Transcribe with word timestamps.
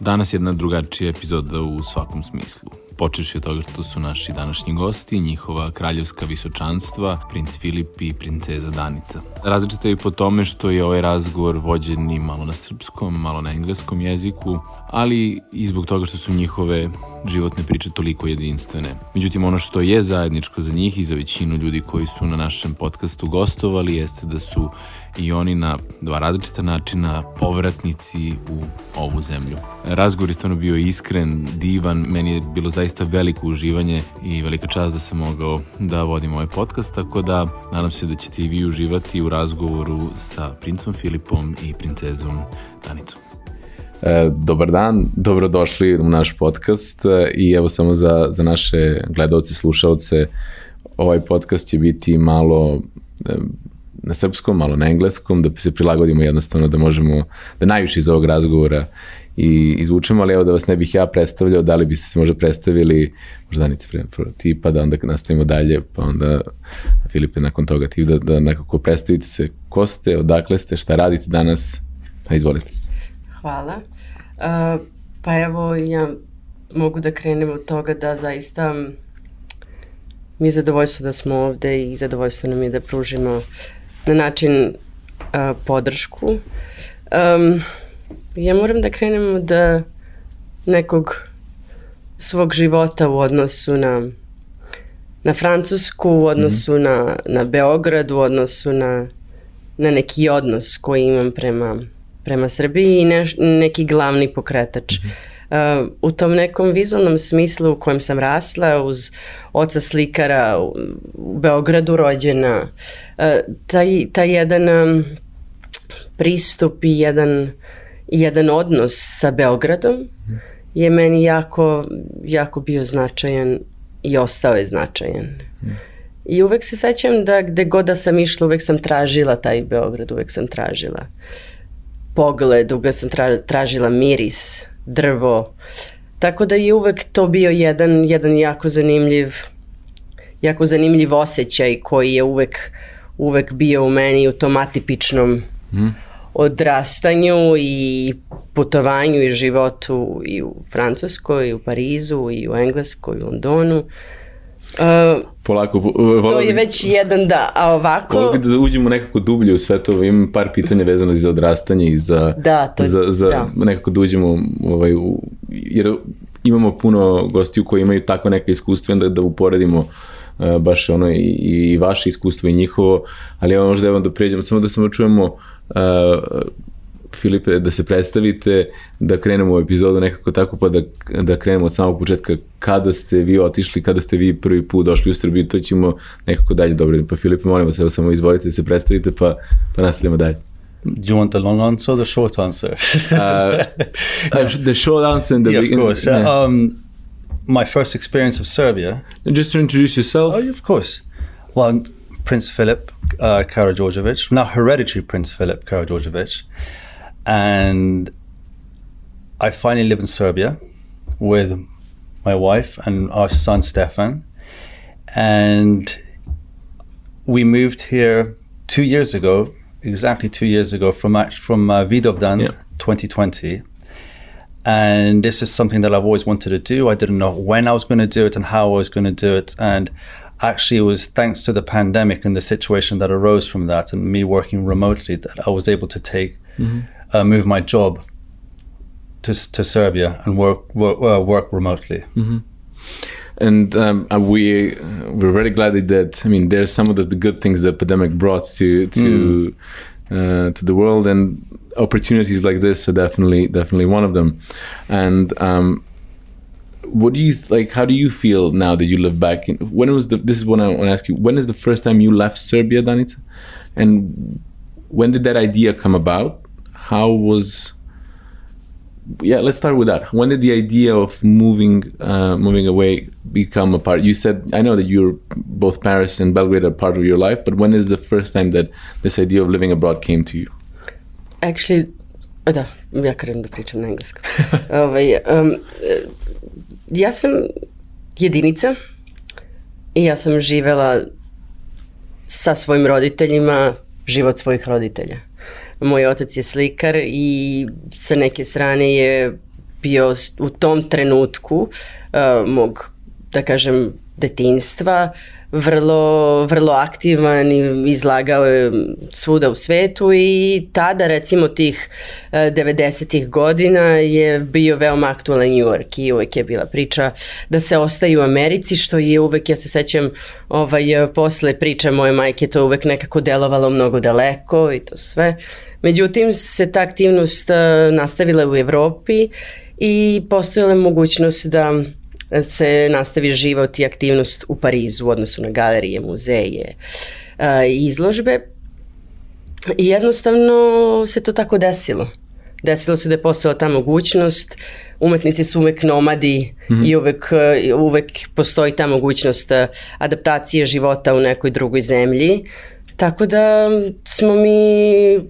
Danas 0.00 0.32
je 0.32 0.36
jedna 0.36 0.52
drugačija 0.52 1.10
epizoda 1.10 1.60
u 1.60 1.82
svakom 1.82 2.22
smislu. 2.22 2.70
Počeši 2.98 3.36
od 3.36 3.44
toga 3.44 3.60
što 3.60 3.82
su 3.82 4.00
naši 4.00 4.32
današnji 4.32 4.74
gosti, 4.74 5.20
njihova 5.20 5.70
kraljevska 5.70 6.26
visočanstva, 6.26 7.20
princ 7.30 7.58
Filip 7.58 8.02
i 8.02 8.12
princeza 8.12 8.70
Danica. 8.70 9.20
Različite 9.44 9.88
je 9.88 9.96
po 9.96 10.10
tome 10.10 10.44
što 10.44 10.70
je 10.70 10.84
ovaj 10.84 11.00
razgovor 11.00 11.56
vođen 11.56 12.10
i 12.10 12.18
malo 12.18 12.44
na 12.44 12.52
srpskom, 12.52 13.20
malo 13.20 13.40
na 13.40 13.50
engleskom 13.50 14.00
jeziku, 14.00 14.58
ali 14.90 15.40
i 15.52 15.66
zbog 15.66 15.86
toga 15.86 16.06
što 16.06 16.18
su 16.18 16.32
njihove 16.32 16.88
životne 17.26 17.62
priče 17.62 17.90
toliko 17.90 18.26
jedinstvene. 18.26 18.94
Međutim, 19.14 19.44
ono 19.44 19.58
što 19.58 19.80
je 19.80 20.02
zajedničko 20.02 20.62
za 20.62 20.72
njih 20.72 20.98
i 20.98 21.04
za 21.04 21.14
većinu 21.14 21.56
ljudi 21.56 21.80
koji 21.80 22.06
su 22.06 22.26
na 22.26 22.36
našem 22.36 22.74
podcastu 22.74 23.28
gostovali 23.28 23.96
jeste 23.96 24.26
da 24.26 24.40
su 24.40 24.70
i 25.18 25.32
oni 25.32 25.54
na 25.54 25.78
dva 26.00 26.18
različita 26.18 26.62
načina 26.62 27.22
povratnici 27.38 28.32
u 28.32 28.62
ovu 28.96 29.22
zemlju. 29.22 29.56
Razgovor 29.84 30.30
je 30.30 30.34
stvarno 30.34 30.56
bio 30.56 30.76
iskren, 30.76 31.48
divan, 31.56 32.04
meni 32.08 32.32
je 32.32 32.42
bilo 32.54 32.70
zaista 32.70 33.04
veliko 33.04 33.46
uživanje 33.46 34.02
i 34.24 34.42
velika 34.42 34.66
čast 34.66 34.94
da 34.94 35.00
sam 35.00 35.18
mogao 35.18 35.60
da 35.78 36.02
vodim 36.02 36.32
ovaj 36.32 36.46
podcast, 36.46 36.94
tako 36.94 37.22
da 37.22 37.46
nadam 37.72 37.90
se 37.90 38.06
da 38.06 38.14
ćete 38.14 38.42
i 38.42 38.48
vi 38.48 38.64
uživati 38.64 39.20
u 39.20 39.28
razgovoru 39.28 40.00
sa 40.16 40.50
princom 40.60 40.92
Filipom 40.92 41.56
i 41.64 41.74
princezom 41.74 42.40
Danicom. 42.88 43.20
E, 44.02 44.30
dobar 44.36 44.70
dan, 44.70 45.06
dobrodošli 45.16 45.96
u 45.96 46.08
naš 46.08 46.36
podcast 46.36 47.02
i 47.34 47.52
evo 47.52 47.68
samo 47.68 47.94
za, 47.94 48.28
za 48.32 48.42
naše 48.42 49.00
gledalce, 49.08 49.54
slušalce, 49.54 50.26
ovaj 50.96 51.20
podcast 51.20 51.68
će 51.68 51.78
biti 51.78 52.18
malo 52.18 52.82
e, 53.26 53.34
na 54.08 54.14
srpskom, 54.14 54.56
malo 54.56 54.76
na 54.76 54.86
engleskom, 54.88 55.42
da 55.42 55.50
se 55.56 55.74
prilagodimo 55.74 56.22
jednostavno 56.22 56.68
da 56.68 56.78
možemo, 56.78 57.24
da 57.60 57.66
najviše 57.66 58.00
iz 58.00 58.08
ovog 58.08 58.24
razgovora 58.24 58.86
i 59.36 59.76
izvučemo, 59.78 60.22
ali 60.22 60.34
evo 60.34 60.44
da 60.44 60.52
vas 60.52 60.66
ne 60.66 60.76
bih 60.76 60.94
ja 60.94 61.06
predstavljao, 61.06 61.62
da 61.62 61.76
li 61.76 61.86
biste 61.86 62.06
se 62.06 62.18
možda 62.18 62.34
predstavili, 62.34 63.12
možda 63.46 63.62
Danice 63.62 63.88
prvo 64.10 64.30
ti, 64.36 64.60
pa 64.62 64.70
da 64.70 64.82
onda 64.82 64.96
nastavimo 65.02 65.44
dalje, 65.44 65.80
pa 65.92 66.02
onda 66.02 66.40
Filipe 67.08 67.40
nakon 67.40 67.66
toga 67.66 67.88
ti, 67.88 68.04
da, 68.04 68.18
da 68.18 68.40
nekako 68.40 68.78
predstavite 68.78 69.26
se 69.26 69.48
ko 69.68 69.86
ste, 69.86 70.18
odakle 70.18 70.58
ste, 70.58 70.76
šta 70.76 70.96
radite 70.96 71.24
danas, 71.26 71.80
a 72.28 72.34
izvolite. 72.34 72.70
Hvala. 73.40 73.76
Uh, 73.76 74.86
pa 75.22 75.38
evo 75.38 75.74
ja 75.74 76.08
mogu 76.74 77.00
da 77.00 77.10
krenem 77.10 77.50
od 77.50 77.64
toga 77.64 77.94
da 77.94 78.16
zaista 78.16 78.74
mi 80.38 80.48
je 80.48 80.52
zadovoljstvo 80.52 81.04
da 81.04 81.12
smo 81.12 81.34
ovde 81.34 81.82
i 81.82 81.96
zadovoljstvo 81.96 82.50
nam 82.50 82.62
je 82.62 82.70
da 82.70 82.80
pružimo 82.80 83.42
na 84.08 84.14
način 84.14 84.66
uh, 84.66 85.56
podršku. 85.66 86.26
Um, 86.26 87.60
ja 88.36 88.54
moram 88.54 88.80
da 88.80 88.90
krenem 88.90 89.34
od 89.34 89.50
nekog 90.66 91.16
svog 92.18 92.54
života 92.54 93.08
u 93.08 93.18
odnosu 93.18 93.76
na 93.76 94.02
na 95.22 95.34
Francusku, 95.34 96.10
u 96.10 96.26
odnosu 96.26 96.78
mm. 96.78 96.82
na, 96.82 97.16
na 97.26 97.44
Beograd, 97.44 98.10
u 98.10 98.18
odnosu 98.18 98.72
na, 98.72 99.08
na 99.76 99.90
neki 99.90 100.28
odnos 100.28 100.76
koji 100.76 101.04
imam 101.04 101.32
prema, 101.32 101.76
prema 102.24 102.48
Srbiji 102.48 102.98
i 102.98 103.04
ne, 103.04 103.26
neki 103.38 103.84
glavni 103.84 104.32
pokretač. 104.32 104.98
Mm. 104.98 105.08
Uh, 105.50 105.88
u 106.02 106.10
tom 106.10 106.34
nekom 106.34 106.72
vizualnom 106.72 107.18
smislu 107.18 107.72
u 107.72 107.78
kojem 107.78 108.00
sam 108.00 108.18
rasla 108.18 108.82
uz 108.82 109.10
oca 109.52 109.80
slikara 109.80 110.58
u, 110.58 110.74
u 111.14 111.38
Beogradu 111.38 111.96
rođena, 111.96 112.62
uh, 112.62 112.68
taj, 113.66 114.06
taj 114.12 114.34
jedan 114.34 114.68
um, 114.68 115.04
pristup 116.16 116.84
i 116.84 116.98
jedan, 116.98 117.50
jedan 118.08 118.50
odnos 118.50 118.92
sa 119.20 119.30
Beogradom 119.30 120.08
je 120.74 120.90
meni 120.90 121.24
jako, 121.24 121.84
jako 122.24 122.60
bio 122.60 122.84
značajan 122.84 123.58
i 124.02 124.18
ostao 124.18 124.56
je 124.56 124.64
značajan. 124.64 125.26
I 126.24 126.42
uvek 126.42 126.64
se 126.64 126.76
sećam 126.76 127.24
da 127.24 127.42
gde 127.42 127.64
god 127.64 127.86
da 127.86 127.96
sam 127.96 128.18
išla, 128.18 128.46
uvek 128.46 128.62
sam 128.62 128.78
tražila 128.78 129.36
taj 129.36 129.62
Beograd, 129.62 130.12
uvek 130.12 130.30
sam 130.30 130.46
tražila 130.46 131.06
pogled, 132.14 132.72
uvek 132.72 132.94
sam 132.94 133.08
tražila 133.46 133.88
miris, 133.88 134.64
drvo. 134.86 135.54
Tako 136.18 136.46
da 136.46 136.54
je 136.54 136.74
uvek 136.74 137.04
to 137.12 137.28
bio 137.28 137.50
jedan, 137.50 138.04
jedan 138.04 138.38
jako 138.38 138.68
zanimljiv 138.68 139.34
jako 140.42 140.66
zanimljiv 140.66 141.14
osjećaj 141.14 141.80
koji 141.80 142.14
je 142.14 142.22
uvek, 142.22 142.72
uvek 143.18 143.52
bio 143.52 143.84
u 143.84 143.90
meni 143.90 144.28
u 144.28 144.32
tom 144.32 144.56
atipičnom 144.56 145.42
mm. 145.72 145.88
odrastanju 146.34 147.56
i 147.58 148.14
putovanju 148.54 149.22
i 149.22 149.30
životu 149.30 150.22
i 150.24 150.42
u 150.42 150.54
Francuskoj, 150.72 151.48
i 151.48 151.52
u 151.52 151.58
Parizu, 151.58 152.28
i 152.30 152.48
u 152.48 152.56
Engleskoj, 152.56 153.18
i 153.18 153.22
u 153.22 153.26
Londonu. 153.26 153.78
Uh, 153.78 155.22
Polako, 155.42 155.78
uh, 155.78 156.30
to 156.30 156.40
je 156.40 156.52
već 156.52 156.84
jedan 156.84 157.28
da, 157.28 157.52
a 157.54 157.74
ovako... 157.74 158.16
Volio 158.16 158.32
bi 158.32 158.48
da 158.48 158.58
uđemo 158.58 158.88
nekako 158.88 159.20
dublje 159.20 159.54
u 159.54 159.58
sve 159.58 159.82
to, 159.82 160.04
imam 160.04 160.32
par 160.32 160.50
pitanja 160.54 160.84
vezano 160.84 161.14
za 161.14 161.30
odrastanje 161.30 161.86
i 161.86 161.96
za, 161.96 162.34
da, 162.36 162.66
to, 162.66 162.86
za, 162.86 163.04
za 163.08 163.28
da. 163.28 163.48
nekako 163.56 163.90
da 163.90 164.00
uđemo, 164.00 164.38
ovaj, 164.64 164.94
u, 164.94 165.22
jer 165.48 165.94
imamo 166.44 166.78
puno 166.78 167.28
gostiju 167.28 167.64
koji 167.64 167.82
imaju 167.82 168.00
tako 168.00 168.30
neka 168.30 168.52
iskustva, 168.52 168.94
da, 168.94 169.08
da 169.08 169.20
uporedimo 169.22 169.78
uh, 169.78 169.86
baš 170.60 170.90
ono 170.90 171.10
i, 171.10 171.36
i 171.72 171.78
vaše 171.78 172.08
iskustvo 172.08 172.48
i 172.48 172.52
njihovo, 172.52 173.04
ali 173.38 173.54
evo 173.54 173.68
možda 173.68 173.88
evo 173.88 174.00
da 174.00 174.10
pređemo, 174.10 174.42
samo 174.42 174.60
da 174.60 174.68
samo 174.68 174.88
čujemo 174.88 175.24
uh, 175.24 175.34
Filipe, 177.16 177.58
da 177.58 177.70
se 177.70 177.84
predstavite, 177.84 178.68
da 179.00 179.16
krenemo 179.20 179.54
u 179.54 179.60
epizodu 179.60 180.00
nekako 180.00 180.32
tako, 180.32 180.56
pa 180.56 180.68
da, 180.68 180.80
da 181.22 181.38
krenemo 181.38 181.66
od 181.66 181.74
samog 181.74 181.98
početka 181.98 182.36
kada 182.58 182.92
ste 182.92 183.18
vi 183.18 183.38
otišli, 183.38 183.82
kada 183.82 184.00
ste 184.00 184.16
vi 184.16 184.36
prvi 184.36 184.68
put 184.68 184.86
došli 184.86 185.10
u 185.10 185.14
Srbiju, 185.14 185.48
to 185.48 185.60
ćemo 185.60 185.96
nekako 186.26 186.54
dalje 186.54 186.74
dobro. 186.74 186.98
Pa 187.08 187.16
Filipe, 187.16 187.48
molim 187.48 187.66
vas, 187.66 187.78
evo 187.78 187.90
samo 187.90 188.12
izvolite 188.12 188.44
da 188.44 188.52
se 188.52 188.64
predstavite, 188.64 189.12
pa, 189.12 189.36
pa 189.76 189.82
nastavljamo 189.82 190.16
dalje. 190.16 190.36
Do 190.84 191.14
you 191.14 191.16
want 191.16 191.30
the 191.30 191.38
long 191.38 191.60
answer 191.60 191.94
or 191.94 192.04
the 192.04 192.12
short 192.12 192.38
answer? 192.38 192.72
uh, 192.72 193.64
uh, 194.44 194.64
the 194.64 194.74
short 194.74 195.04
answer 195.04 195.36
and 195.36 195.46
the 195.46 195.52
yeah, 195.52 195.64
of 195.64 195.80
course. 195.80 196.10
Yeah. 196.10 196.44
Um, 196.44 196.87
my 197.48 197.64
first 197.64 197.94
experience 197.94 198.38
of 198.38 198.46
Serbia. 198.46 199.04
Just 199.26 199.52
to 199.52 199.58
introduce 199.58 199.96
yourself. 199.96 200.34
Oh, 200.36 200.48
of 200.48 200.62
course. 200.62 201.00
Well, 201.54 201.82
Prince 202.24 202.48
Philip 202.50 202.92
uh, 203.18 203.42
Karađorđević, 203.42 204.30
now 204.30 204.44
hereditary 204.44 205.00
Prince 205.00 205.32
Philip 205.32 205.64
Karađorđević. 205.64 206.42
And 207.24 208.10
I 209.40 209.50
finally 209.50 209.88
live 209.88 209.98
in 209.98 210.06
Serbia 210.06 210.58
with 211.18 211.66
my 212.24 212.34
wife 212.34 212.78
and 212.86 213.10
our 213.10 213.30
son 213.30 213.62
Stefan. 213.62 214.24
And 215.16 215.96
we 217.26 217.44
moved 217.44 217.80
here 217.80 218.36
two 218.66 218.82
years 218.82 219.14
ago, 219.14 219.54
exactly 219.82 220.28
two 220.28 220.46
years 220.46 220.74
ago 220.74 220.92
from 220.92 221.14
from 221.30 221.70
uh, 221.70 221.86
Vidovdan, 221.86 222.42
yeah. 222.42 222.50
2020. 222.78 223.62
And 224.64 225.22
this 225.22 225.40
is 225.40 225.54
something 225.54 225.80
that 225.80 225.94
I've 225.94 226.04
always 226.04 226.26
wanted 226.26 226.50
to 226.50 226.58
do. 226.58 226.88
I 226.88 226.94
didn't 226.94 227.18
know 227.18 227.32
when 227.32 227.66
I 227.66 227.72
was 227.72 227.84
going 227.84 228.00
to 228.00 228.06
do 228.06 228.26
it 228.26 228.36
and 228.36 228.46
how 228.46 228.74
I 228.74 228.76
was 228.76 228.88
going 228.88 229.04
to 229.04 229.12
do 229.12 229.36
it. 229.36 229.54
And 229.58 229.90
actually, 230.42 230.78
it 230.78 230.82
was 230.82 231.06
thanks 231.06 231.44
to 231.44 231.52
the 231.52 231.62
pandemic 231.62 232.24
and 232.24 232.36
the 232.36 232.42
situation 232.42 232.98
that 232.98 233.10
arose 233.10 233.48
from 233.48 233.66
that 233.68 233.92
and 233.92 234.04
me 234.04 234.24
working 234.24 234.64
remotely 234.64 235.16
that 235.16 235.46
I 235.46 235.50
was 235.50 235.68
able 235.68 235.88
to 235.88 236.00
take 236.00 236.38
mm-hmm 236.58 236.80
uh, 237.12 237.24
move 237.24 237.46
my 237.46 237.60
job 237.60 238.04
to 239.22 239.34
to 239.52 239.64
Serbia 239.64 240.22
and 240.24 240.36
work 240.36 240.74
work, 240.74 240.98
uh, 241.00 241.20
work 241.20 241.52
remotely. 241.52 242.00
Mm-hmm. 242.16 242.38
And 243.38 243.76
um, 243.76 244.06
we 244.10 244.74
we're 244.74 245.32
very 245.32 245.50
glad 245.50 245.72
that 245.88 246.22
I 246.24 246.28
mean 246.28 246.48
there's 246.48 246.72
some 246.72 246.88
of 246.88 246.96
the, 246.96 247.04
the 247.04 247.16
good 247.16 247.40
things 247.40 247.62
the 247.62 247.72
pandemic 247.72 248.12
brought 248.12 248.46
to 248.54 248.86
to 248.88 249.00
mm. 249.00 249.54
Uh, 250.10 250.50
to 250.50 250.64
the 250.64 250.74
world 250.74 251.06
and 251.06 251.44
opportunities 251.76 252.44
like 252.44 252.60
this 252.60 252.88
are 252.88 252.92
definitely 252.92 253.46
definitely 253.46 253.86
one 253.86 254.04
of 254.04 254.14
them. 254.14 254.40
And 254.88 255.38
um, 255.40 255.84
what 256.84 257.12
do 257.12 257.20
you 257.20 257.34
like? 257.50 257.72
How 257.72 257.84
do 257.84 257.94
you 257.94 258.10
feel 258.10 258.52
now 258.52 258.74
that 258.76 258.86
you 258.86 258.98
live 258.98 259.20
back? 259.20 259.48
In, 259.48 259.56
when 259.56 259.92
was 259.92 260.08
the? 260.08 260.16
This 260.16 260.38
is 260.38 260.46
what 260.46 260.60
I 260.60 260.68
want 260.68 260.82
to 260.82 260.90
ask 260.90 261.08
you. 261.08 261.14
When 261.14 261.38
is 261.38 261.46
the 261.46 261.54
first 261.54 261.84
time 261.84 262.00
you 262.00 262.14
left 262.14 262.38
Serbia, 262.38 262.82
Danica? 262.82 263.16
And 263.76 264.42
when 264.88 265.10
did 265.10 265.24
that 265.24 265.36
idea 265.36 265.74
come 265.74 265.94
about? 265.94 266.44
how 266.88 267.10
was 267.10 267.74
yeah 269.22 269.40
let's 269.40 269.58
start 269.58 269.76
with 269.76 269.88
that 269.88 270.12
when 270.12 270.28
did 270.28 270.40
the 270.40 270.52
idea 270.52 270.94
of 270.94 271.22
moving 271.22 271.82
uh, 272.00 272.36
moving 272.36 272.66
away 272.66 273.08
become 273.32 273.74
a 273.74 273.78
part 273.78 274.02
you 274.02 274.14
said 274.14 274.42
i 274.52 274.60
know 274.62 274.76
that 274.76 274.86
you're 274.86 275.16
both 275.36 275.80
paris 275.80 276.20
and 276.20 276.34
belgrade 276.34 276.64
are 276.64 276.70
part 276.70 276.96
of 276.96 277.04
your 277.04 277.18
life 277.18 277.44
but 277.44 277.54
when 277.54 277.74
is 277.74 277.88
the 277.88 277.96
first 277.96 278.32
time 278.32 278.50
that 278.50 278.70
this 279.02 279.18
idea 279.18 279.42
of 279.42 279.48
living 279.48 279.72
abroad 279.72 280.02
came 280.02 280.24
to 280.24 280.36
you 280.36 280.50
actually 281.42 281.86
Da, 282.52 282.64
ja 282.92 283.14
krenem 283.14 283.42
da 283.42 283.48
pričam 283.48 283.80
na 283.80 283.88
engleskom. 283.88 284.22
ovaj, 284.82 285.14
um, 285.14 285.54
ja 286.90 287.12
sam 287.12 287.30
jedinica 288.18 288.74
i 289.94 290.04
ja 290.04 290.16
sam 290.16 290.40
živela 290.40 291.00
sa 292.26 292.54
svojim 292.54 292.86
roditeljima 292.86 293.74
život 294.06 294.38
svojih 294.38 294.68
roditelja. 294.68 295.16
Moj 295.80 296.06
otac 296.06 296.36
je 296.36 296.42
slikar 296.42 296.96
i 296.96 297.66
sa 297.94 298.14
neke 298.14 298.44
strane 298.44 298.94
je 298.94 299.38
bio 299.82 300.14
u 300.38 300.50
tom 300.50 300.88
trenutku 300.88 301.56
uh, 301.56 302.48
mog, 302.48 302.90
da 303.32 303.42
kažem, 303.42 303.92
detinstva 304.18 305.12
vrlo, 305.52 306.44
vrlo 306.46 306.72
aktivan 306.72 307.52
i 307.52 307.90
izlagao 307.90 308.46
je 308.46 308.72
svuda 309.12 309.50
u 309.50 309.54
svetu 309.54 310.12
i 310.12 310.68
tada 310.72 311.06
recimo 311.06 311.48
tih 311.48 311.88
90-ih 312.32 313.22
e, 313.22 313.26
godina 313.26 313.80
je 313.80 314.38
bio 314.38 314.76
veoma 314.76 315.08
aktualan 315.08 315.48
New 315.48 315.66
York 315.66 315.98
i 315.98 316.12
uvek 316.12 316.36
je 316.36 316.44
bila 316.44 316.66
priča 316.66 317.10
da 317.48 317.60
se 317.60 317.78
ostaje 317.78 318.18
u 318.18 318.22
Americi 318.22 318.76
što 318.76 318.98
je 318.98 319.20
uvek, 319.20 319.48
ja 319.48 319.56
se 319.56 319.68
sećam 319.68 320.10
ovaj, 320.48 320.84
posle 321.14 321.58
priče 321.58 321.90
moje 321.90 322.12
majke 322.12 322.46
to 322.46 322.64
uvek 322.64 322.84
nekako 322.84 323.20
delovalo 323.20 323.70
mnogo 323.70 324.00
daleko 324.00 324.72
i 324.72 324.78
to 324.78 324.96
sve. 324.96 325.36
Međutim 325.82 326.32
se 326.32 326.72
ta 326.72 326.80
aktivnost 326.80 327.50
e, 327.50 327.54
nastavila 327.92 328.50
u 328.50 328.56
Evropi 328.56 329.28
i 329.78 330.22
postojala 330.30 330.74
mogućnost 330.74 331.46
da 331.46 331.72
se 332.42 332.88
nastavi 332.90 333.32
život 333.32 333.78
i 333.78 333.84
aktivnost 333.84 334.44
u 334.48 334.56
Parizu 334.56 335.06
u 335.06 335.10
odnosu 335.10 335.42
na 335.42 335.50
galerije, 335.50 336.00
muzeje 336.00 336.74
i 337.68 337.86
izložbe. 337.86 338.40
I 339.76 339.86
jednostavno 339.86 341.06
se 341.06 341.22
to 341.22 341.32
tako 341.32 341.58
desilo. 341.58 342.08
Desilo 342.62 342.96
se 342.96 343.08
da 343.08 343.14
je 343.14 343.22
postala 343.22 343.54
ta 343.54 343.68
mogućnost, 343.68 344.56
umetnici 345.00 345.44
su 345.44 345.60
uvek 345.60 345.82
nomadi 345.82 346.54
mm 346.70 346.74
-hmm. 346.74 346.88
i 346.88 346.96
uvek, 346.96 347.32
uvek 347.76 348.12
postoji 348.34 348.72
ta 348.72 348.86
mogućnost 348.86 349.52
adaptacije 349.98 350.66
života 350.66 351.14
u 351.14 351.20
nekoj 351.20 351.50
drugoj 351.50 351.80
zemlji. 351.80 352.44
Tako 352.96 353.26
da 353.26 353.70
smo 354.04 354.34
mi 354.34 355.20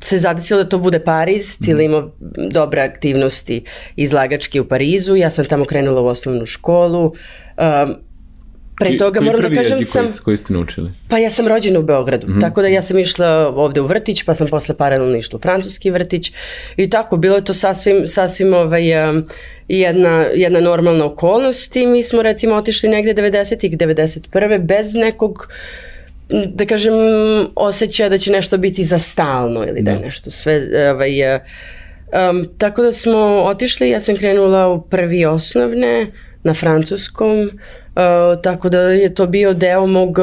se 0.00 0.18
zadesilo 0.18 0.62
da 0.62 0.68
to 0.68 0.78
bude 0.78 0.98
Pariz, 0.98 1.58
mhm. 1.60 1.80
imao 1.80 2.10
dobre 2.50 2.80
aktivnosti 2.80 3.64
izlagačke 3.96 4.60
u 4.60 4.68
Parizu, 4.68 5.16
ja 5.16 5.30
sam 5.30 5.44
tamo 5.44 5.64
krenula 5.64 6.00
u 6.00 6.06
osnovnu 6.06 6.46
školu, 6.46 7.04
um, 7.04 7.96
Pre 8.80 8.96
toga 8.96 9.20
moram 9.20 9.40
da 9.40 9.48
kažem 9.48 9.84
sam... 9.84 10.06
Koji, 10.06 10.18
koji 10.24 10.36
ste 10.36 10.52
naučili? 10.52 10.90
Pa 11.08 11.18
ja 11.18 11.30
sam 11.30 11.48
rođena 11.48 11.78
u 11.78 11.82
Beogradu, 11.82 12.26
mm 12.26 12.30
-hmm. 12.30 12.40
tako 12.40 12.62
da 12.62 12.68
ja 12.68 12.82
sam 12.82 12.98
išla 12.98 13.28
ovde 13.48 13.80
u 13.80 13.86
vrtić, 13.86 14.22
pa 14.22 14.34
sam 14.34 14.48
posle 14.48 14.76
paralelno 14.76 15.16
išla 15.16 15.36
u 15.36 15.40
francuski 15.40 15.90
vrtić 15.90 16.32
i 16.76 16.90
tako, 16.90 17.16
bilo 17.16 17.36
je 17.36 17.44
to 17.44 17.52
sasvim, 17.52 18.06
sasvim 18.06 18.54
ovaj, 18.54 19.08
um, 19.08 19.24
jedna, 19.68 20.26
jedna 20.34 20.60
normalna 20.60 21.04
okolnost 21.04 21.76
i 21.76 21.86
mi 21.86 22.02
smo 22.02 22.22
recimo 22.22 22.54
otišli 22.54 22.88
negde 22.88 23.14
90-ih, 23.14 23.76
91. 23.76 24.66
bez 24.66 24.94
nekog 24.94 25.48
da 26.28 26.66
kažem, 26.66 26.94
osjeća 27.54 28.08
da 28.08 28.18
će 28.18 28.32
nešto 28.32 28.58
biti 28.58 28.84
za 28.84 28.98
stalno 28.98 29.64
ili 29.64 29.82
da 29.82 29.90
je 29.90 29.98
da. 29.98 30.04
nešto 30.04 30.30
sve, 30.30 30.62
ovaj, 30.90 31.34
um, 31.34 32.48
tako 32.58 32.82
da 32.82 32.92
smo 32.92 33.18
otišli, 33.44 33.90
ja 33.90 34.00
sam 34.00 34.16
krenula 34.16 34.68
u 34.68 34.82
prvi 34.82 35.24
osnovne 35.24 36.06
na 36.42 36.54
francuskom, 36.54 37.40
uh, 37.40 38.42
tako 38.42 38.68
da 38.68 38.80
je 38.80 39.14
to 39.14 39.26
bio 39.26 39.54
deo 39.54 39.86
mog, 39.86 40.18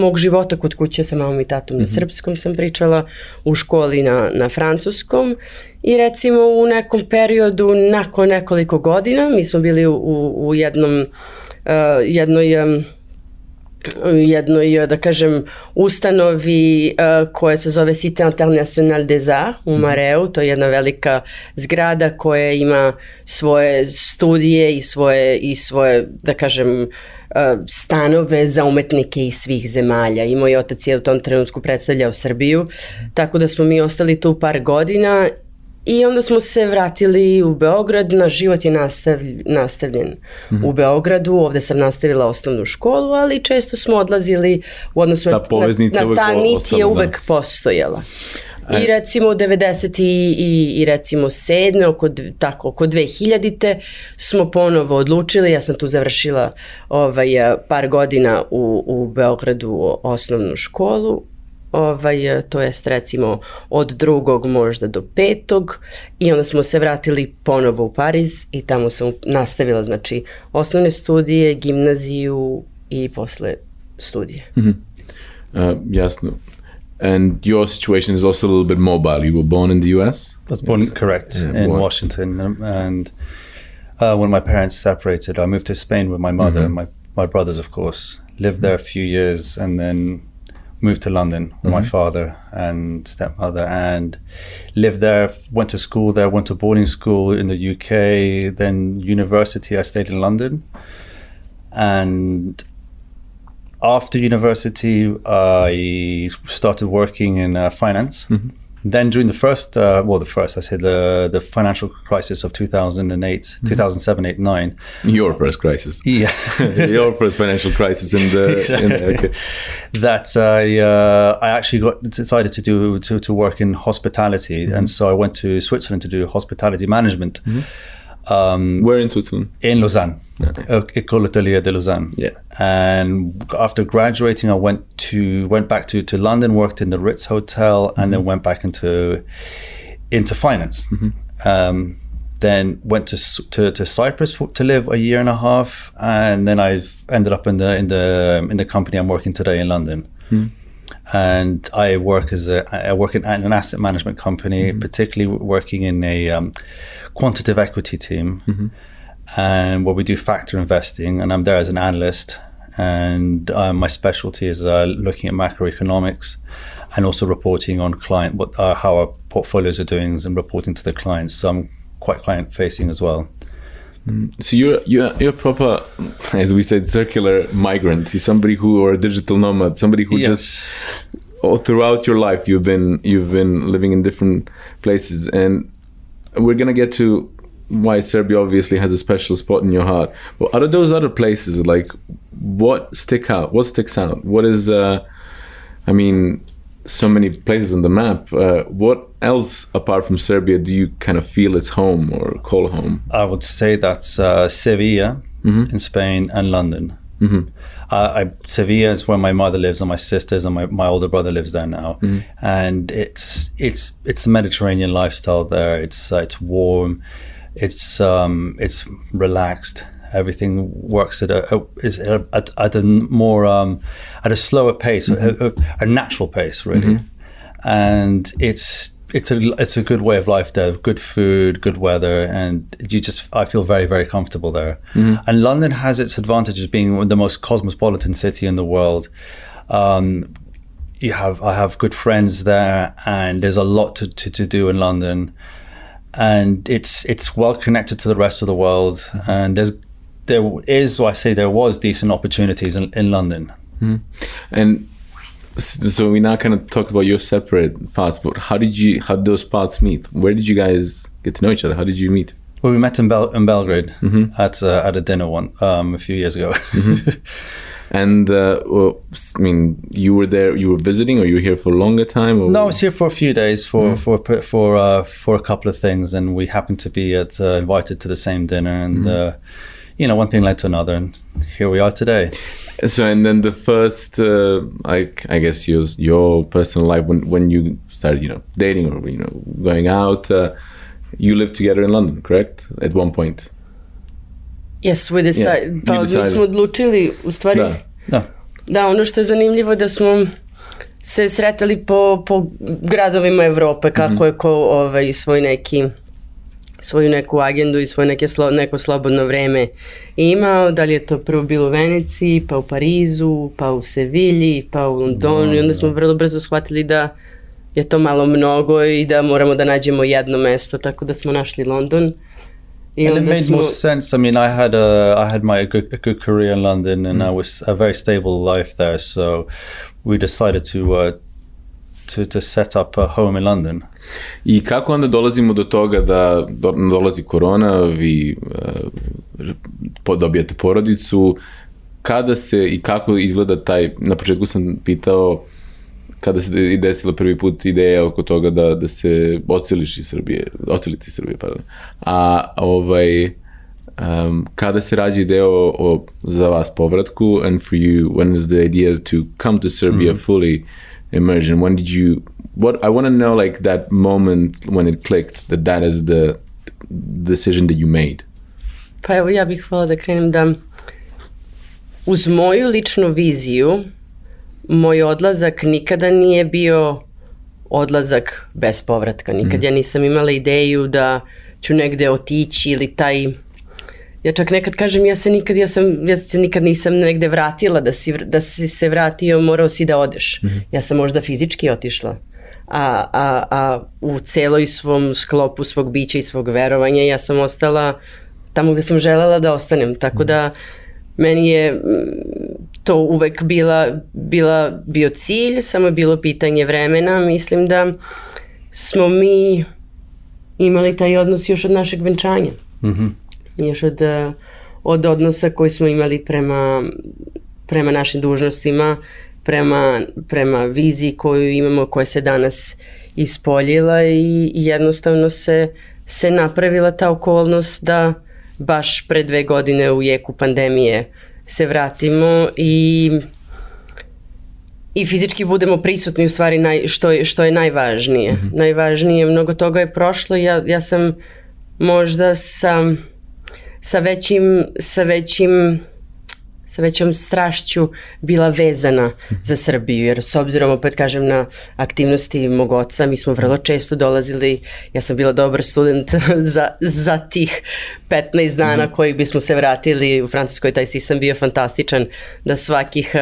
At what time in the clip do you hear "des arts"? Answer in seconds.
19.04-19.58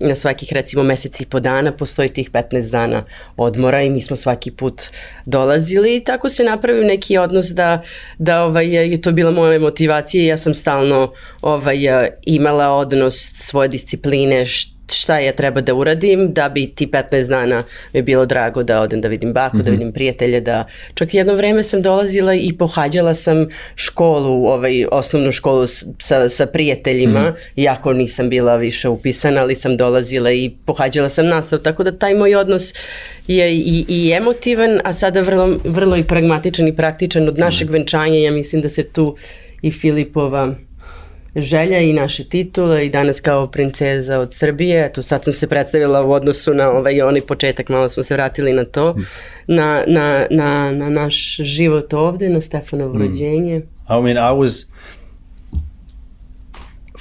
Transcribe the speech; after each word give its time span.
na 0.00 0.14
svakih 0.14 0.52
recimo 0.52 0.82
meseci 0.82 1.22
i 1.22 1.26
po 1.26 1.40
dana 1.40 1.72
postoji 1.72 2.08
tih 2.08 2.30
15 2.30 2.70
dana 2.70 3.04
odmora 3.36 3.82
i 3.82 3.90
mi 3.90 4.00
smo 4.00 4.16
svaki 4.16 4.50
put 4.50 4.82
dolazili. 5.26 5.96
I 5.96 6.04
tako 6.04 6.28
se 6.28 6.44
napravio 6.44 6.84
neki 6.84 7.18
odnos 7.18 7.46
da, 7.46 7.82
da 8.18 8.42
ovaj, 8.44 8.90
je 8.92 9.00
to 9.00 9.12
bila 9.12 9.30
moja 9.30 9.60
motivacija 9.60 10.24
i 10.24 10.26
ja 10.26 10.36
sam 10.36 10.54
stalno 10.54 11.12
ovaj, 11.42 11.78
imala 12.26 12.68
odnos 12.68 12.97
svoje 13.10 13.68
discipline, 13.68 14.44
št- 14.44 14.78
šta 14.92 15.18
ja 15.18 15.32
treba 15.32 15.60
da 15.60 15.74
uradim 15.74 16.32
da 16.32 16.48
bi 16.48 16.66
ti 16.66 16.86
15 16.86 17.28
dana 17.28 17.62
mi 17.92 18.02
bilo 18.02 18.26
drago 18.26 18.62
da 18.62 18.80
odem 18.80 19.00
da 19.00 19.08
vidim 19.08 19.32
baku, 19.32 19.56
mm 19.56 19.60
-hmm. 19.60 19.64
da 19.64 19.70
vidim 19.70 19.92
prijatelje, 19.92 20.40
da 20.40 20.64
čak 20.94 21.14
jedno 21.14 21.34
vreme 21.34 21.62
sam 21.62 21.82
dolazila 21.82 22.34
i 22.34 22.52
pohađala 22.58 23.14
sam 23.14 23.46
školu, 23.74 24.46
ovaj, 24.46 24.86
osnovnu 24.92 25.32
školu 25.32 25.66
sa, 25.98 26.28
sa 26.28 26.46
prijateljima, 26.46 27.20
mm 27.20 27.24
-hmm. 27.24 27.62
iako 27.62 27.92
nisam 27.92 28.30
bila 28.30 28.56
više 28.56 28.88
upisana, 28.88 29.40
ali 29.40 29.54
sam 29.54 29.76
dolazila 29.76 30.32
i 30.32 30.50
pohađala 30.64 31.08
sam 31.08 31.26
nastav, 31.26 31.58
tako 31.58 31.84
da 31.84 31.98
taj 31.98 32.14
moj 32.14 32.34
odnos 32.34 32.74
je 33.26 33.56
i, 33.56 33.84
i 33.88 34.12
emotivan, 34.12 34.80
a 34.84 34.92
sada 34.92 35.20
vrlo, 35.20 35.58
vrlo 35.64 35.96
i 35.96 36.04
pragmatičan 36.04 36.68
i 36.68 36.76
praktičan 36.76 37.28
od 37.28 37.38
našeg 37.38 37.68
mm 37.68 37.70
-hmm. 37.70 37.74
venčanja, 37.74 38.18
ja 38.18 38.32
mislim 38.32 38.62
da 38.62 38.68
se 38.68 38.82
tu 38.82 39.16
i 39.62 39.70
Filipova 39.70 40.54
želja 41.40 41.78
i 41.78 41.92
naše 41.92 42.24
titule 42.24 42.86
i 42.86 42.90
danas 42.90 43.20
kao 43.20 43.46
princeza 43.46 44.18
od 44.18 44.34
Srbije. 44.34 44.86
Eto, 44.86 45.02
sad 45.02 45.24
sam 45.24 45.32
se 45.32 45.46
predstavila 45.46 46.04
u 46.04 46.12
odnosu 46.12 46.54
na 46.54 46.70
ovaj 46.70 47.02
onaj 47.02 47.20
početak, 47.20 47.68
malo 47.68 47.88
smo 47.88 48.02
se 48.02 48.14
vratili 48.14 48.52
na 48.52 48.64
to, 48.64 48.94
mm. 48.96 49.02
na, 49.46 49.84
na, 49.86 50.26
na, 50.30 50.72
na 50.72 50.90
naš 50.90 51.36
život 51.36 51.92
ovde, 51.92 52.28
na 52.28 52.40
Stefanovo 52.40 52.94
mm. 52.94 53.02
rođenje. 53.02 53.62
I 53.88 54.02
mean, 54.02 54.16
I 54.16 54.32
was 54.32 54.66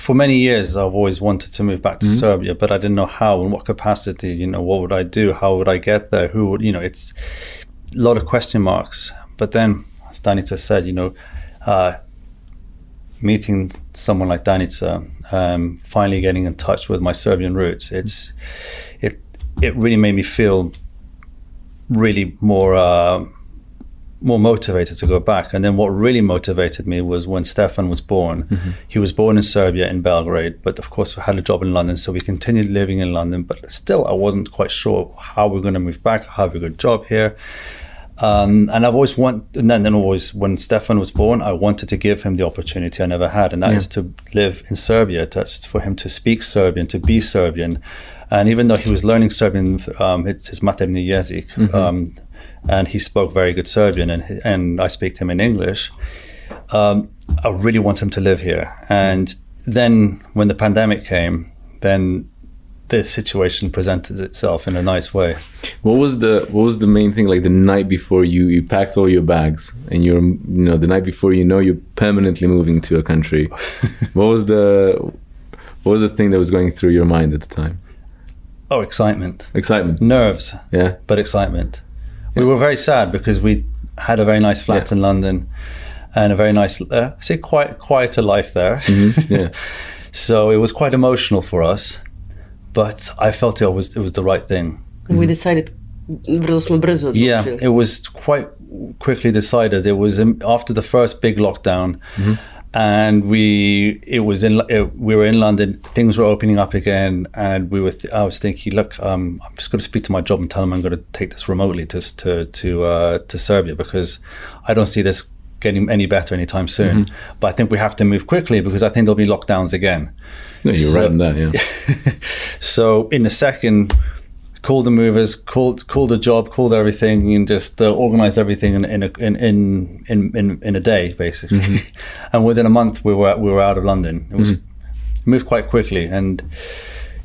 for 0.08 0.16
many 0.16 0.38
years 0.38 0.78
I've 0.78 0.96
always 0.96 1.20
wanted 1.20 1.52
to 1.54 1.64
move 1.64 1.82
back 1.82 2.00
to 2.00 2.06
mm-hmm. 2.06 2.20
Serbia, 2.20 2.56
but 2.56 2.72
I 2.72 2.78
didn't 2.78 2.96
know 2.96 3.06
how 3.06 3.42
and 3.42 3.52
what 3.52 3.66
capacity. 3.66 4.30
You 4.30 4.48
know, 4.48 4.62
what 4.62 4.80
would 4.80 4.94
I 4.94 5.04
do? 5.04 5.34
How 5.34 5.58
would 5.58 5.68
I 5.68 5.78
get 5.78 6.12
there? 6.12 6.30
Who 6.30 6.50
would 6.50 6.62
you 6.62 6.72
know? 6.72 6.80
It's 6.80 7.14
a 7.94 8.02
lot 8.02 8.16
of 8.16 8.26
question 8.26 8.62
marks. 8.62 9.12
But 9.38 9.52
then, 9.52 9.84
as 10.10 10.22
Danica 10.22 10.58
said, 10.58 10.88
you 10.88 10.94
know, 10.94 11.14
uh, 11.66 11.94
meeting 13.22 13.72
someone 13.94 14.30
like 14.30 14.44
Danica, 14.44 15.10
um, 15.34 15.82
finally 15.86 16.22
getting 16.22 16.46
in 16.46 16.56
touch 16.56 16.90
with 16.90 17.02
my 17.02 17.12
Serbian 17.12 17.56
roots, 17.56 17.92
it's 17.92 18.34
it 19.02 19.22
it 19.62 19.76
really 19.76 19.98
made 19.98 20.16
me 20.16 20.24
feel 20.24 20.72
really 21.90 22.38
more 22.42 22.76
uh, 22.76 23.26
more 24.22 24.40
motivated 24.40 24.98
to 24.98 25.08
go 25.08 25.20
back. 25.20 25.54
And 25.54 25.64
then 25.64 25.78
what 25.78 25.90
really 25.90 26.22
motivated 26.22 26.88
me 26.88 27.02
was 27.02 27.28
when 27.28 27.44
Stefan 27.44 27.90
was 27.90 28.02
born. 28.02 28.44
Mm-hmm. 28.44 28.72
He 28.88 29.00
was 29.00 29.14
born 29.14 29.38
in 29.38 29.44
Serbia 29.44 29.88
in 29.90 30.02
Belgrade, 30.02 30.62
but 30.64 30.80
of 30.80 30.90
course 30.90 31.16
we 31.16 31.24
had 31.24 31.38
a 31.38 31.42
job 31.42 31.62
in 31.62 31.74
London, 31.74 31.98
so 31.98 32.12
we 32.12 32.22
continued 32.22 32.70
living 32.70 33.00
in 33.00 33.14
London. 33.14 33.44
But 33.44 33.72
still, 33.72 34.08
I 34.08 34.14
wasn't 34.14 34.52
quite 34.52 34.72
sure 34.72 35.14
how 35.20 35.48
we're 35.48 35.62
going 35.62 35.76
to 35.76 35.80
move 35.80 36.02
back, 36.02 36.26
have 36.28 36.56
a 36.56 36.60
good 36.60 36.80
job 36.80 37.06
here. 37.06 37.36
Um, 38.20 38.70
and 38.74 38.86
I've 38.86 38.96
always 38.96 39.18
want, 39.18 39.56
and 39.56 39.70
then, 39.70 39.84
then 39.84 39.94
always 39.94 40.34
when 40.34 40.58
Stefan 40.58 40.98
was 40.98 41.12
born, 41.12 41.42
I 41.42 41.52
wanted 41.52 41.90
to 41.90 41.98
give 41.98 42.24
him 42.24 42.36
the 42.36 42.46
opportunity 42.46 43.04
I 43.04 43.06
never 43.06 43.30
had, 43.30 43.54
and 43.54 43.62
that 43.62 43.72
yeah. 43.72 43.78
is 43.78 43.88
to 43.90 44.14
live 44.34 44.64
in 44.70 44.76
Serbia. 44.76 45.28
That's 45.28 45.66
for 45.66 45.82
him 45.82 45.96
to 45.98 46.10
speak 46.10 46.42
Serbian, 46.42 46.88
to 46.88 47.00
be 47.00 47.22
Serbian. 47.22 47.82
And 48.32 48.50
even 48.50 48.68
though 48.68 48.76
he 48.76 48.90
was 48.90 49.04
learning 49.04 49.30
Serbian, 49.30 49.80
um, 50.00 50.28
it's 50.28 50.48
his 50.48 50.62
materni 50.62 51.08
jezik, 51.08 51.50
mm-hmm. 51.54 51.76
um, 51.76 52.16
and 52.68 52.88
he 52.88 53.00
spoke 53.00 53.34
very 53.34 53.54
good 53.54 53.68
Serbian, 53.68 54.10
and 54.10 54.42
and 54.44 54.82
I 54.82 54.88
speak 54.88 55.16
to 55.16 55.24
him 55.24 55.30
in 55.30 55.40
English. 55.40 55.92
Um, 56.72 57.10
I 57.44 57.50
really 57.50 57.80
want 57.80 58.02
him 58.02 58.10
to 58.12 58.22
live 58.22 58.40
here. 58.40 58.74
And 58.90 59.34
then 59.66 60.24
when 60.34 60.48
the 60.48 60.56
pandemic 60.56 61.06
came, 61.06 61.52
then 61.82 62.30
this 62.90 63.12
situation 63.12 63.70
presented 63.70 64.20
itself 64.20 64.68
in 64.68 64.76
a 64.76 64.82
nice 64.82 65.14
way. 65.14 65.38
What 65.82 65.94
was 65.94 66.20
the 66.20 66.48
what 66.50 66.64
was 66.64 66.80
the 66.80 66.88
main 66.88 67.14
thing 67.14 67.28
like 67.28 67.44
the 67.44 67.50
night 67.50 67.90
before 67.90 68.24
you 68.24 68.48
you 68.48 68.64
packed 68.64 68.98
all 68.98 69.10
your 69.10 69.22
bags 69.22 69.74
and 69.92 70.04
you're 70.06 70.22
you 70.22 70.38
know 70.48 70.78
the 70.78 70.88
night 70.88 71.04
before 71.04 71.34
you 71.34 71.44
know 71.44 71.60
you're 71.60 71.82
permanently 71.96 72.48
moving 72.48 72.82
to 72.82 72.98
a 72.98 73.04
country. 73.04 73.46
what 74.14 74.26
was 74.26 74.46
the 74.46 75.14
what 75.84 75.92
was 75.92 76.02
the 76.02 76.10
thing 76.10 76.30
that 76.32 76.40
was 76.40 76.52
going 76.52 76.72
through 76.72 76.92
your 76.92 77.06
mind 77.06 77.34
at 77.34 77.42
the 77.42 77.48
time? 77.48 77.82
Oh, 78.70 78.82
excitement. 78.82 79.48
Excitement. 79.54 80.02
Nerves. 80.02 80.54
Yeah. 80.72 80.98
But 81.08 81.20
excitement. 81.20 81.82
Yeah. 82.36 82.44
We 82.44 82.46
were 82.46 82.58
very 82.58 82.76
sad 82.76 83.12
because 83.12 83.40
we 83.40 83.66
had 83.98 84.20
a 84.20 84.26
very 84.26 84.40
nice 84.40 84.62
flat 84.62 84.92
yeah. 84.92 84.98
in 84.98 85.02
London 85.02 85.50
and 86.16 86.34
a 86.34 86.36
very 86.36 86.52
nice 86.54 86.82
uh, 86.92 87.20
say 87.20 87.38
quite 87.38 87.80
quieter 87.80 88.22
life 88.22 88.54
there. 88.54 88.78
Mm-hmm. 88.86 89.34
Yeah. 89.34 89.50
so 90.12 90.50
it 90.50 90.58
was 90.58 90.72
quite 90.72 90.94
emotional 90.94 91.42
for 91.42 91.64
us 91.64 91.98
but 92.74 93.10
I 93.18 93.32
felt 93.32 93.62
it 93.62 93.68
was 93.68 93.96
it 93.96 94.00
was 94.00 94.14
the 94.14 94.24
right 94.24 94.46
thing. 94.46 94.84
And 95.10 95.18
we 95.18 95.26
mm-hmm. 95.26 95.30
decided 95.30 95.74
Yeah, 97.16 97.44
it 97.62 97.70
was 97.70 98.08
quite 98.08 98.50
quickly 99.00 99.32
decided. 99.32 99.86
It 99.86 99.94
was 99.94 100.20
in, 100.20 100.42
after 100.46 100.74
the 100.74 100.82
first 100.82 101.22
big 101.22 101.38
lockdown. 101.38 102.00
Mm-hmm. 102.16 102.34
And 102.74 103.26
we, 103.26 104.02
it 104.06 104.20
was 104.20 104.44
in, 104.44 104.62
it, 104.70 104.96
we 104.96 105.16
were 105.16 105.26
in 105.26 105.40
London. 105.40 105.80
Things 105.96 106.18
were 106.18 106.26
opening 106.26 106.60
up 106.60 106.74
again, 106.74 107.26
and 107.34 107.72
we 107.72 107.82
were. 107.82 107.92
Th- 107.92 108.14
I 108.14 108.24
was 108.24 108.38
thinking, 108.38 108.74
look, 108.74 109.00
um, 109.00 109.42
I'm 109.44 109.56
just 109.56 109.72
going 109.72 109.80
to 109.80 109.86
speak 109.86 110.04
to 110.04 110.12
my 110.12 110.22
job 110.22 110.42
and 110.42 110.52
tell 110.52 110.62
them 110.62 110.74
I'm 110.74 110.82
going 110.82 110.92
to 110.92 111.04
take 111.14 111.32
this 111.32 111.50
remotely 111.50 111.86
to 111.88 112.16
to 112.18 112.46
to 112.46 112.84
uh, 112.84 113.20
to 113.20 113.40
Serbia 113.40 113.74
because 113.74 114.20
I 114.68 114.76
don't 114.76 114.86
see 114.86 115.02
this 115.02 115.24
getting 115.60 115.90
any 115.90 116.06
better 116.06 116.36
anytime 116.36 116.68
soon. 116.68 117.06
Mm-hmm. 117.06 117.38
But 117.40 117.48
I 117.48 117.52
think 117.54 117.72
we 117.72 117.78
have 117.78 117.96
to 117.98 118.06
move 118.06 118.28
quickly 118.28 118.62
because 118.62 118.84
I 118.84 118.90
think 118.90 119.06
there'll 119.06 119.16
be 119.16 119.26
lockdowns 119.26 119.74
again. 119.74 120.14
No, 120.64 120.72
you're 120.72 120.92
so, 120.92 121.00
right 121.00 121.12
in 121.12 121.18
that, 121.18 121.36
yeah. 121.36 122.14
so 122.60 123.08
in 123.10 123.26
a 123.26 123.30
second, 123.30 123.94
called 124.62 124.86
the 124.86 124.92
movers, 124.92 125.36
called 125.36 125.88
called 125.88 126.10
the 126.10 126.18
job, 126.18 126.52
called 126.52 126.74
everything, 126.74 127.34
and 127.34 127.48
just 127.48 127.82
uh, 127.82 127.94
organized 127.94 128.38
everything 128.38 128.74
in 128.74 128.86
in, 128.86 129.04
a, 129.04 129.12
in 129.20 129.36
in 129.36 130.04
in 130.08 130.60
in 130.62 130.76
a 130.76 130.80
day, 130.80 131.14
basically. 131.14 131.60
Mm-hmm. 131.60 131.98
and 132.34 132.46
within 132.46 132.66
a 132.66 132.70
month, 132.70 133.04
we 133.04 133.14
were 133.14 133.36
we 133.38 133.50
were 133.50 133.62
out 133.62 133.78
of 133.78 133.86
London. 133.86 134.28
It 134.32 134.36
was 134.36 134.52
mm-hmm. 134.52 135.32
moved 135.32 135.48
quite 135.48 135.70
quickly, 135.70 136.06
and 136.06 136.44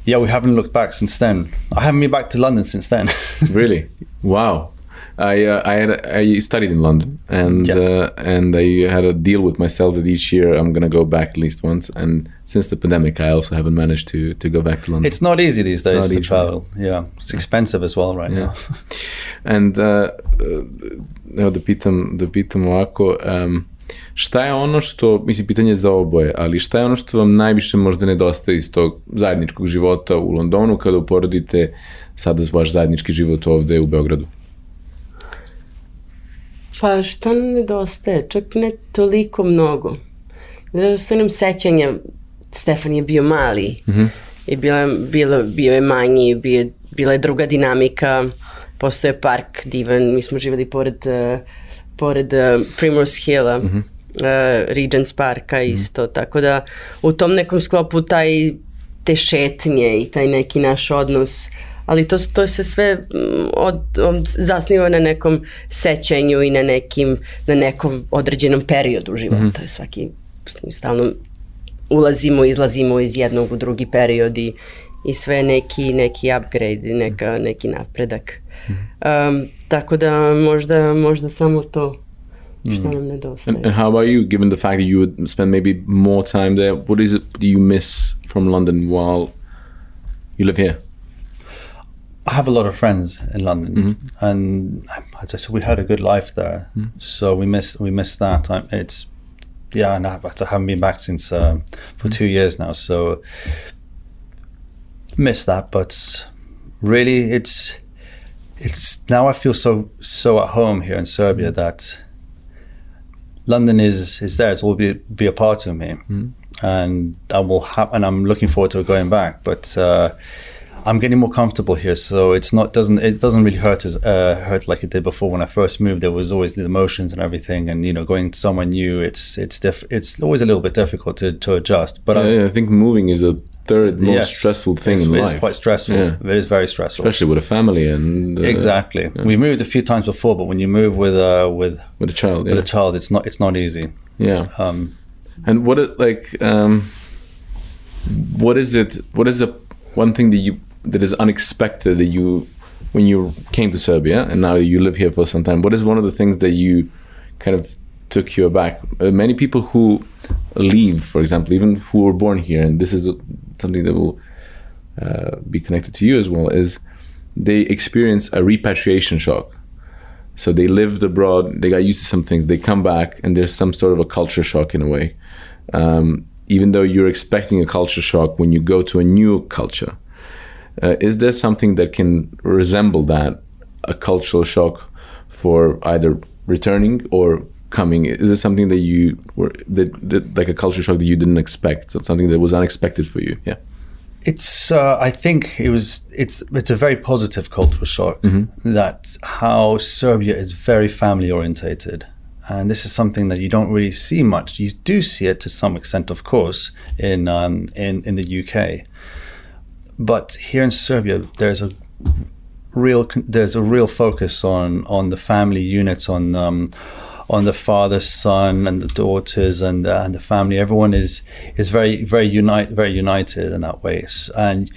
yeah, 0.04 0.18
we 0.18 0.28
haven't 0.28 0.54
looked 0.56 0.72
back 0.72 0.92
since 0.92 1.18
then. 1.18 1.52
I 1.76 1.82
haven't 1.82 2.00
been 2.00 2.10
back 2.10 2.30
to 2.30 2.38
London 2.38 2.64
since 2.64 2.88
then. 2.88 3.08
really? 3.50 3.88
Wow. 4.22 4.72
I 5.18 5.44
uh, 5.44 5.62
I, 5.64 5.74
had, 5.74 6.06
I 6.06 6.38
studied 6.38 6.70
in 6.70 6.80
London 6.80 7.18
and 7.28 7.66
yes. 7.66 7.76
uh, 7.76 8.10
and 8.16 8.56
I 8.56 8.88
had 8.88 9.04
a 9.04 9.12
deal 9.12 9.42
with 9.42 9.58
myself 9.58 9.94
that 9.96 10.06
each 10.06 10.32
year 10.32 10.54
I'm 10.54 10.72
gonna 10.72 10.88
go 10.88 11.04
back 11.04 11.28
at 11.30 11.36
least 11.36 11.62
once. 11.62 11.90
And 11.90 12.30
since 12.44 12.68
the 12.68 12.76
pandemic, 12.76 13.20
I 13.20 13.30
also 13.30 13.54
haven't 13.54 13.74
managed 13.74 14.08
to 14.08 14.34
to 14.34 14.48
go 14.48 14.62
back 14.62 14.80
to 14.82 14.92
London. 14.92 15.12
It's 15.12 15.22
not 15.22 15.40
easy 15.40 15.62
these 15.62 15.82
days 15.82 15.96
not 15.96 16.06
to 16.06 16.18
easy. 16.18 16.20
travel. 16.20 16.64
Yeah, 16.76 17.04
it's 17.16 17.34
expensive 17.34 17.82
as 17.84 17.96
well 17.96 18.16
right 18.16 18.30
yeah. 18.30 18.46
now. 18.46 18.54
and 19.56 19.78
uh, 19.78 20.08
evo 21.38 21.50
da 21.50 21.60
pitam 21.60 22.16
da 22.16 22.28
pitam 22.28 22.66
ovako. 22.66 23.16
Um, 23.44 23.64
šta 24.14 24.44
je 24.44 24.52
ono 24.52 24.80
što, 24.80 25.22
mislim, 25.26 25.46
pitanje 25.46 25.74
za 25.74 25.90
oboje, 25.90 26.32
ali 26.38 26.58
šta 26.58 26.78
je 26.78 26.84
ono 26.84 26.96
što 26.96 27.18
vam 27.18 27.36
najviše 27.36 27.76
možda 27.76 28.06
nedostaje 28.06 28.56
iz 28.56 28.72
tog 28.72 29.00
zajedničkog 29.06 29.66
života 29.66 30.16
u 30.16 30.32
Londonu 30.32 30.76
kada 30.76 30.96
uporedite 30.96 31.74
sada 32.16 32.42
vaš 32.52 32.72
zajednički 32.72 33.12
život 33.12 33.46
ovde 33.46 33.80
u 33.80 33.86
Beogradu? 33.86 34.26
Pa 36.82 37.02
šta 37.02 37.32
nedostaje? 37.32 38.26
Čak 38.28 38.54
ne 38.54 38.70
toliko 38.92 39.44
mnogo. 39.44 39.96
Nedostaje 40.72 41.18
nam 41.18 41.30
sećanja. 41.30 41.92
Stefan 42.52 42.94
je 42.94 43.02
bio 43.02 43.22
mali. 43.22 43.82
Mm 43.86 43.92
-hmm. 43.92 44.08
I 44.46 44.56
bio, 44.56 44.74
bilo, 45.10 45.42
bio 45.42 45.74
je 45.74 45.80
manji, 45.80 46.34
bio, 46.34 46.66
bila 46.90 47.12
je 47.12 47.18
druga 47.18 47.46
dinamika. 47.46 48.24
Postoje 48.78 49.20
park 49.20 49.66
divan. 49.66 50.14
Mi 50.14 50.22
smo 50.22 50.38
živali 50.38 50.70
pored, 50.70 51.06
uh, 51.06 51.40
pored 51.96 52.32
uh, 52.32 52.66
Primrose 52.78 53.22
Hilla. 53.24 53.58
Mm 53.58 53.68
-hmm. 53.68 53.82
Uh, 54.14 54.74
Regents 54.74 55.12
Parka 55.12 55.56
mhm. 55.56 55.72
isto, 55.72 56.02
mm 56.02 56.06
-hmm. 56.06 56.12
tako 56.12 56.40
da 56.40 56.64
u 57.02 57.12
tom 57.12 57.34
nekom 57.34 57.60
sklopu 57.60 58.02
taj 58.02 58.52
te 59.04 59.16
šetnje 59.16 59.98
i 59.98 60.10
taj 60.10 60.26
neki 60.26 60.60
naš 60.60 60.90
odnos 60.90 61.46
uh, 61.46 61.71
ali 61.92 62.04
to, 62.08 62.16
to 62.32 62.46
se 62.46 62.64
sve 62.64 62.94
mm, 62.94 63.48
od, 63.56 63.98
od, 63.98 64.28
zasniva 64.38 64.88
na 64.88 64.98
nekom 64.98 65.40
sećanju 65.68 66.42
i 66.42 66.50
na 66.50 66.62
nekim, 66.62 67.16
na 67.46 67.54
nekom 67.54 68.04
određenom 68.10 68.60
periodu 68.66 69.16
života. 69.16 69.42
Mm 69.42 69.52
-hmm. 69.52 69.68
Svaki, 69.68 70.08
stalno 70.70 71.04
ulazimo, 71.90 72.44
izlazimo 72.44 73.00
iz 73.00 73.16
jednog 73.16 73.52
u 73.52 73.56
drugi 73.56 73.86
period 73.86 74.38
i, 74.38 74.52
i 75.08 75.14
sve 75.14 75.42
neki, 75.42 75.92
neki 75.92 76.30
upgrade, 76.38 76.94
neka, 76.94 77.38
neki 77.38 77.68
napredak. 77.68 78.32
Mm 78.68 78.72
-hmm. 78.72 79.28
um, 79.28 79.48
tako 79.68 79.96
da 79.96 80.34
možda, 80.34 80.94
možda 80.94 81.28
samo 81.28 81.62
to 81.62 82.04
šta 82.76 82.90
nam 82.90 83.06
nedostaje. 83.06 83.56
And, 83.56 83.66
and 83.66 83.74
how 83.74 83.88
about 83.88 84.06
you, 84.06 84.28
given 84.28 84.50
the 84.50 84.60
fact 84.60 84.78
that 84.78 84.88
you 84.88 84.98
would 84.98 85.30
spend 85.30 85.50
maybe 85.50 85.82
more 85.86 86.28
time 86.32 86.56
there, 86.56 86.72
what 86.72 87.00
is 87.00 87.14
it 87.14 87.22
you 87.40 87.60
miss 87.60 88.16
from 88.28 88.48
London 88.48 88.88
while 88.88 89.26
you 90.38 90.46
live 90.46 90.62
here? 90.62 90.91
I 92.26 92.34
have 92.34 92.46
a 92.46 92.52
lot 92.52 92.66
of 92.66 92.76
friends 92.76 93.18
in 93.34 93.44
London, 93.44 93.74
mm-hmm. 93.74 94.24
and 94.24 94.88
I 95.20 95.24
said, 95.24 95.48
we 95.48 95.60
had 95.62 95.78
a 95.80 95.84
good 95.84 96.00
life 96.00 96.34
there. 96.34 96.70
Mm-hmm. 96.76 96.98
So 97.00 97.34
we 97.34 97.46
miss 97.46 97.80
we 97.80 97.90
miss 97.90 98.16
that. 98.16 98.48
It's 98.70 99.06
yeah, 99.72 99.96
and 99.96 100.06
I 100.06 100.20
haven't 100.22 100.66
been 100.66 100.80
back 100.80 101.00
since 101.00 101.32
uh, 101.32 101.58
for 101.96 102.08
mm-hmm. 102.08 102.08
two 102.10 102.26
years 102.26 102.58
now. 102.58 102.72
So 102.72 103.22
miss 105.16 105.44
that, 105.46 105.72
but 105.72 106.26
really, 106.80 107.32
it's 107.32 107.74
it's 108.58 109.08
now 109.08 109.26
I 109.26 109.32
feel 109.32 109.54
so 109.54 109.90
so 110.00 110.40
at 110.40 110.50
home 110.50 110.82
here 110.82 110.96
in 110.96 111.06
Serbia 111.06 111.46
mm-hmm. 111.46 111.54
that 111.56 111.98
London 113.46 113.80
is 113.80 114.22
is 114.22 114.36
there. 114.36 114.52
It 114.52 114.62
will 114.62 114.76
be 114.76 114.92
be 114.92 115.26
a 115.26 115.32
part 115.32 115.66
of 115.66 115.76
me, 115.76 115.88
mm-hmm. 115.88 116.28
and 116.64 117.16
I 117.30 117.40
will 117.40 117.62
have, 117.62 117.92
and 117.92 118.06
I'm 118.06 118.24
looking 118.24 118.48
forward 118.48 118.70
to 118.72 118.84
going 118.84 119.08
back. 119.10 119.42
But 119.42 119.76
uh, 119.76 120.14
I'm 120.84 120.98
getting 120.98 121.18
more 121.18 121.30
comfortable 121.30 121.74
here, 121.76 121.96
so 121.96 122.32
it's 122.32 122.52
not 122.52 122.72
doesn't 122.72 122.98
it 122.98 123.20
doesn't 123.20 123.44
really 123.44 123.58
hurt 123.58 123.84
as 123.84 123.96
uh, 123.96 124.42
hurt 124.46 124.66
like 124.68 124.82
it 124.82 124.90
did 124.90 125.02
before 125.02 125.30
when 125.30 125.42
I 125.42 125.46
first 125.46 125.80
moved. 125.80 126.00
There 126.02 126.10
was 126.10 126.32
always 126.32 126.54
the 126.54 126.64
emotions 126.64 127.12
and 127.12 127.20
everything, 127.22 127.68
and 127.70 127.84
you 127.86 127.92
know, 127.92 128.04
going 128.04 128.32
somewhere 128.32 128.66
new, 128.66 129.00
it's 129.00 129.38
it's 129.38 129.60
diff- 129.60 129.84
it's 129.90 130.20
always 130.20 130.40
a 130.40 130.46
little 130.46 130.62
bit 130.62 130.74
difficult 130.74 131.16
to, 131.18 131.32
to 131.32 131.54
adjust. 131.54 132.04
But 132.04 132.16
Yeah, 132.16 132.26
yeah, 132.40 132.44
I 132.46 132.50
think 132.50 132.68
moving 132.70 133.10
is 133.10 133.22
a 133.22 133.34
third 133.66 134.00
most 134.00 134.12
yes, 134.14 134.36
stressful 134.36 134.74
thing 134.76 134.94
it's, 134.94 135.02
in 135.02 135.14
it's 135.14 135.32
life. 135.32 135.40
quite 135.40 135.54
stressful. 135.54 135.94
Yeah. 135.94 136.16
It 136.20 136.36
is 136.36 136.46
very 136.46 136.66
stressful. 136.66 137.04
especially 137.06 137.28
with 137.28 137.38
a 137.38 137.46
family 137.46 137.86
and 137.88 138.38
uh, 138.38 138.42
exactly. 138.42 139.08
We 139.24 139.36
moved 139.36 139.60
a 139.60 139.64
few 139.64 139.82
times 139.82 140.06
before, 140.06 140.36
but 140.36 140.44
when 140.44 140.58
you 140.58 140.66
move 140.68 140.96
with 140.96 141.14
uh, 141.16 141.48
with 141.60 141.80
with 142.00 142.10
a 142.10 142.12
child. 142.12 142.46
Yeah, 142.46 142.54
with 142.54 142.64
a 142.64 142.66
child, 142.66 142.96
it's 142.96 143.10
not 143.10 143.24
it's 143.26 143.38
not 143.38 143.56
easy. 143.56 143.92
yeah. 144.18 144.48
Um, 144.58 144.96
And 145.46 145.64
what 145.66 145.78
it 145.78 145.98
like? 145.98 146.36
Um, 146.42 146.90
what 148.36 148.56
is 148.58 148.74
it? 148.74 148.96
What 149.14 149.28
is 149.28 149.38
the 149.38 149.54
one 149.94 150.12
thing 150.12 150.30
that 150.30 150.38
you 150.38 150.58
that 150.84 151.02
is 151.02 151.14
unexpected 151.14 151.98
that 151.98 152.06
you 152.06 152.48
when 152.92 153.06
you 153.06 153.34
came 153.52 153.70
to 153.70 153.78
Serbia 153.78 154.24
and 154.24 154.40
now 154.40 154.54
you 154.54 154.80
live 154.80 154.96
here 154.96 155.10
for 155.10 155.26
some 155.26 155.44
time? 155.44 155.62
What 155.62 155.72
is 155.72 155.84
one 155.84 155.98
of 155.98 156.04
the 156.04 156.10
things 156.10 156.38
that 156.38 156.50
you 156.50 156.90
kind 157.38 157.58
of 157.58 157.76
took 158.10 158.36
you 158.36 158.46
aback? 158.46 158.80
Uh, 159.00 159.10
many 159.10 159.34
people 159.34 159.62
who 159.62 160.04
leave, 160.54 161.04
for 161.04 161.20
example, 161.20 161.52
even 161.52 161.76
who 161.76 162.02
were 162.02 162.12
born 162.12 162.38
here, 162.38 162.62
and 162.62 162.80
this 162.80 162.92
is 162.92 163.08
something 163.60 163.84
that 163.84 163.94
will 163.94 164.18
uh, 165.00 165.36
be 165.48 165.60
connected 165.60 165.94
to 165.94 166.06
you 166.06 166.18
as 166.18 166.28
well, 166.28 166.48
is 166.48 166.78
they 167.36 167.60
experience 167.60 168.30
a 168.32 168.44
repatriation 168.44 169.18
shock. 169.18 169.56
So 170.34 170.52
they 170.52 170.66
lived 170.66 171.02
abroad, 171.02 171.60
they 171.60 171.70
got 171.70 171.84
used 171.84 172.00
to 172.00 172.06
some 172.06 172.24
things, 172.24 172.46
they 172.46 172.58
come 172.58 172.82
back, 172.82 173.20
and 173.22 173.36
there's 173.36 173.54
some 173.54 173.72
sort 173.72 173.92
of 173.92 173.98
a 173.98 174.04
culture 174.04 174.42
shock 174.42 174.74
in 174.74 174.82
a 174.82 174.88
way. 174.88 175.16
Um, 175.72 176.26
even 176.48 176.72
though 176.72 176.82
you're 176.82 177.08
expecting 177.08 177.62
a 177.62 177.66
culture 177.66 178.02
shock 178.02 178.38
when 178.38 178.52
you 178.52 178.60
go 178.60 178.82
to 178.82 178.98
a 178.98 179.04
new 179.04 179.46
culture, 179.48 179.96
uh, 180.82 180.96
is 181.00 181.18
there 181.18 181.32
something 181.32 181.74
that 181.74 181.92
can 181.92 182.38
resemble 182.42 183.02
that, 183.04 183.42
a 183.84 183.94
cultural 183.94 184.44
shock 184.44 184.90
for 185.28 185.78
either 185.86 186.18
returning 186.46 187.06
or 187.10 187.42
coming? 187.70 188.06
Is 188.06 188.30
it 188.30 188.36
something 188.36 188.68
that 188.68 188.78
you 188.78 189.22
were 189.36 189.52
that, 189.66 190.08
that 190.08 190.36
like 190.36 190.48
a 190.48 190.54
culture 190.54 190.82
shock 190.82 190.98
that 190.98 191.04
you 191.04 191.16
didn't 191.16 191.38
expect, 191.38 191.92
something 192.04 192.28
that 192.30 192.38
was 192.38 192.54
unexpected 192.54 193.06
for 193.08 193.20
you? 193.20 193.38
Yeah. 193.44 193.56
It's. 194.24 194.70
Uh, 194.70 194.98
I 195.00 195.10
think 195.10 195.58
it 195.58 195.70
was. 195.70 196.02
It's. 196.12 196.42
It's 196.52 196.70
a 196.70 196.76
very 196.76 196.96
positive 196.96 197.50
cultural 197.50 197.86
shock. 197.86 198.20
That 198.64 199.16
how 199.24 199.78
Serbia 199.78 200.36
is 200.36 200.52
very 200.52 200.88
family 200.88 201.30
orientated, 201.30 202.06
and 202.48 202.70
this 202.70 202.84
is 202.84 202.92
something 202.92 203.28
that 203.28 203.40
you 203.40 203.48
don't 203.48 203.70
really 203.70 203.90
see 203.90 204.22
much. 204.22 204.60
You 204.60 204.70
do 204.70 205.02
see 205.02 205.26
it 205.26 205.40
to 205.40 205.48
some 205.48 205.76
extent, 205.76 206.08
of 206.10 206.22
course, 206.22 206.70
in 206.98 207.26
um, 207.26 207.66
in 207.74 208.04
in 208.04 208.14
the 208.14 208.26
UK, 208.40 208.86
but 209.98 210.34
here 210.34 210.62
in 210.62 210.70
Serbia, 210.70 211.18
there's 211.38 211.62
a 211.62 211.70
real 212.74 213.08
there's 213.14 213.54
a 213.54 213.62
real 213.62 213.86
focus 213.86 214.44
on 214.44 214.84
on 214.86 215.10
the 215.10 215.16
family 215.16 215.60
units 215.60 216.08
on 216.08 216.34
um, 216.34 216.70
on 217.28 217.44
the 217.44 217.52
father, 217.52 218.00
son, 218.00 218.66
and 218.66 218.82
the 218.82 218.88
daughters, 218.88 219.60
and 219.60 219.86
uh, 219.86 220.02
and 220.04 220.14
the 220.14 220.20
family. 220.20 220.58
Everyone 220.58 220.94
is 220.94 221.22
is 221.56 221.68
very 221.68 222.04
very 222.04 222.26
unite 222.26 222.70
very 222.70 222.92
united 222.92 223.52
in 223.52 223.60
that 223.62 223.82
way. 223.82 224.06
And 224.36 224.70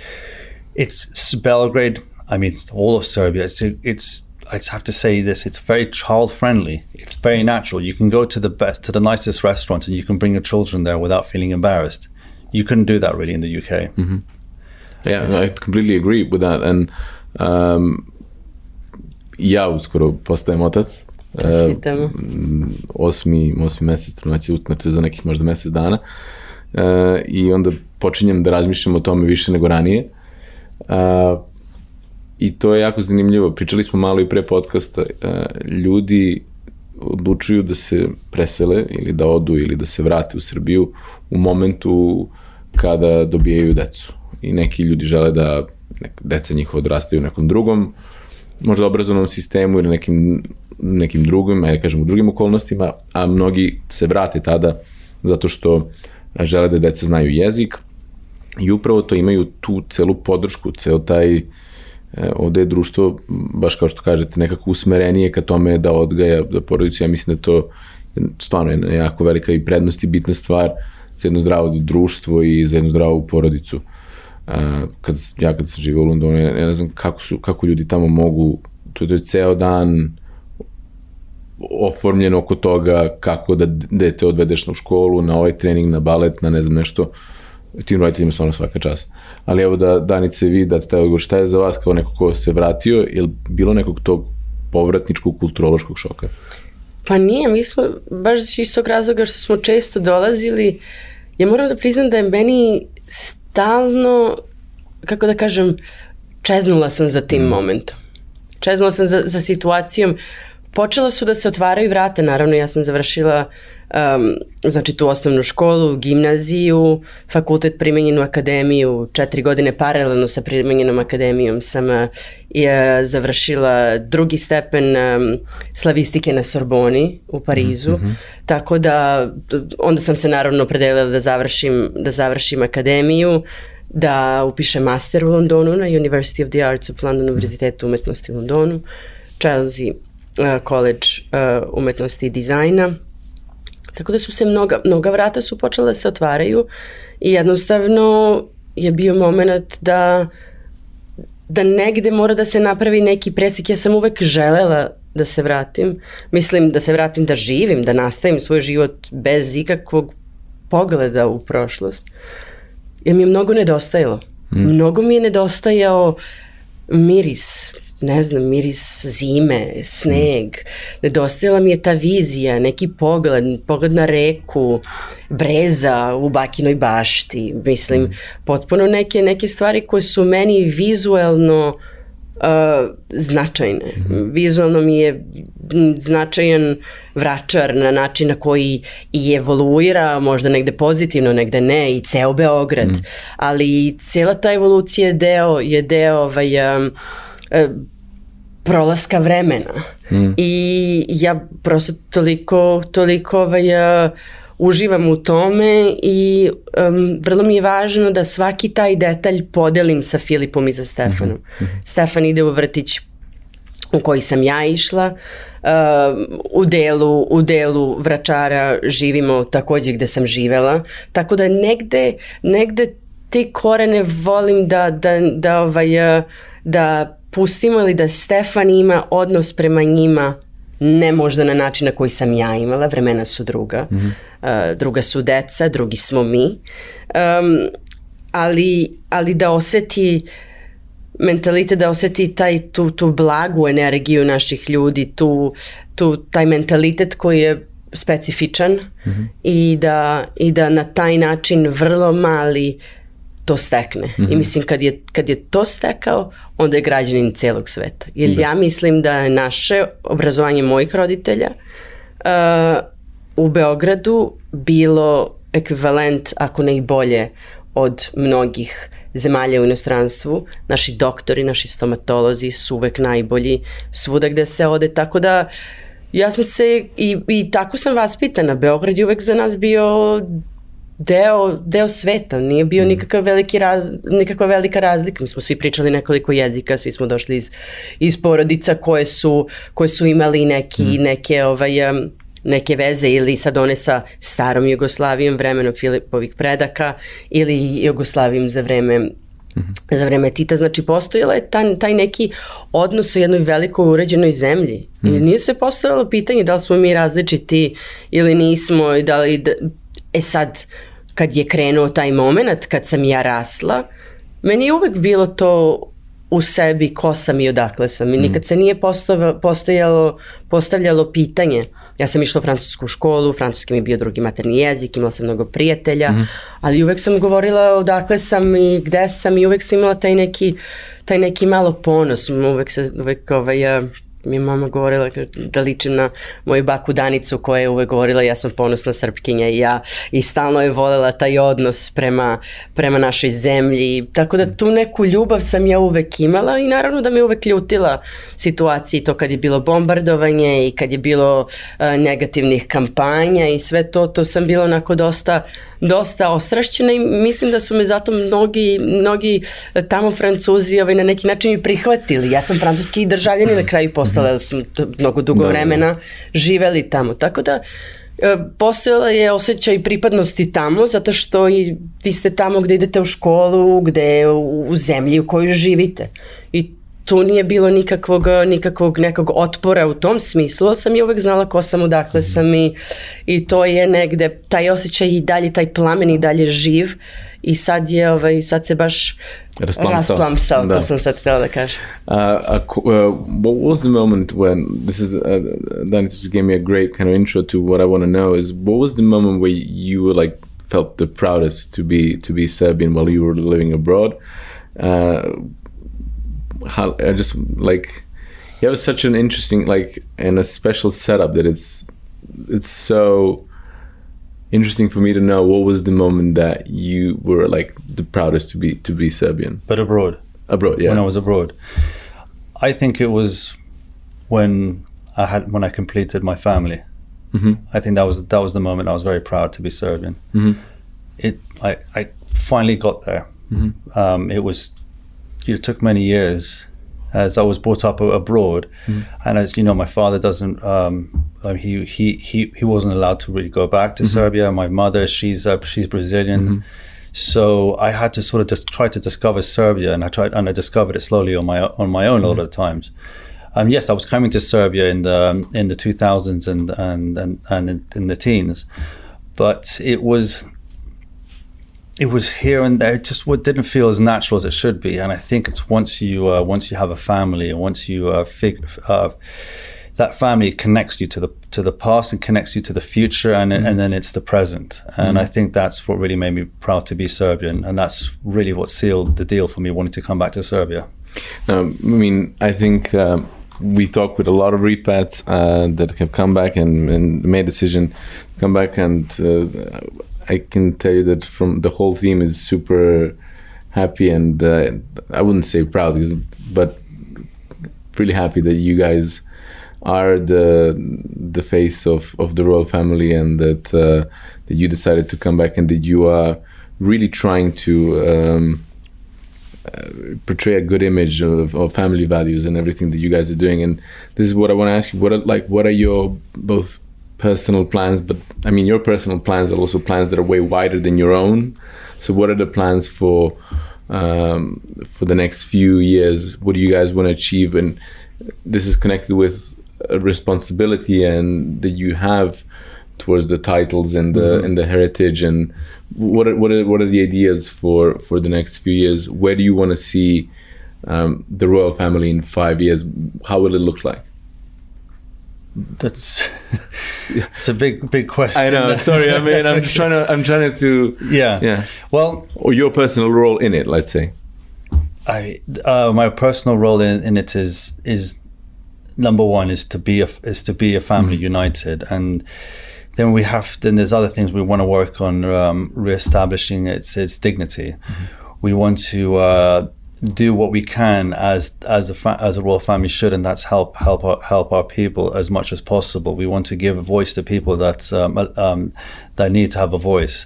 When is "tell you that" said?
490.77-491.23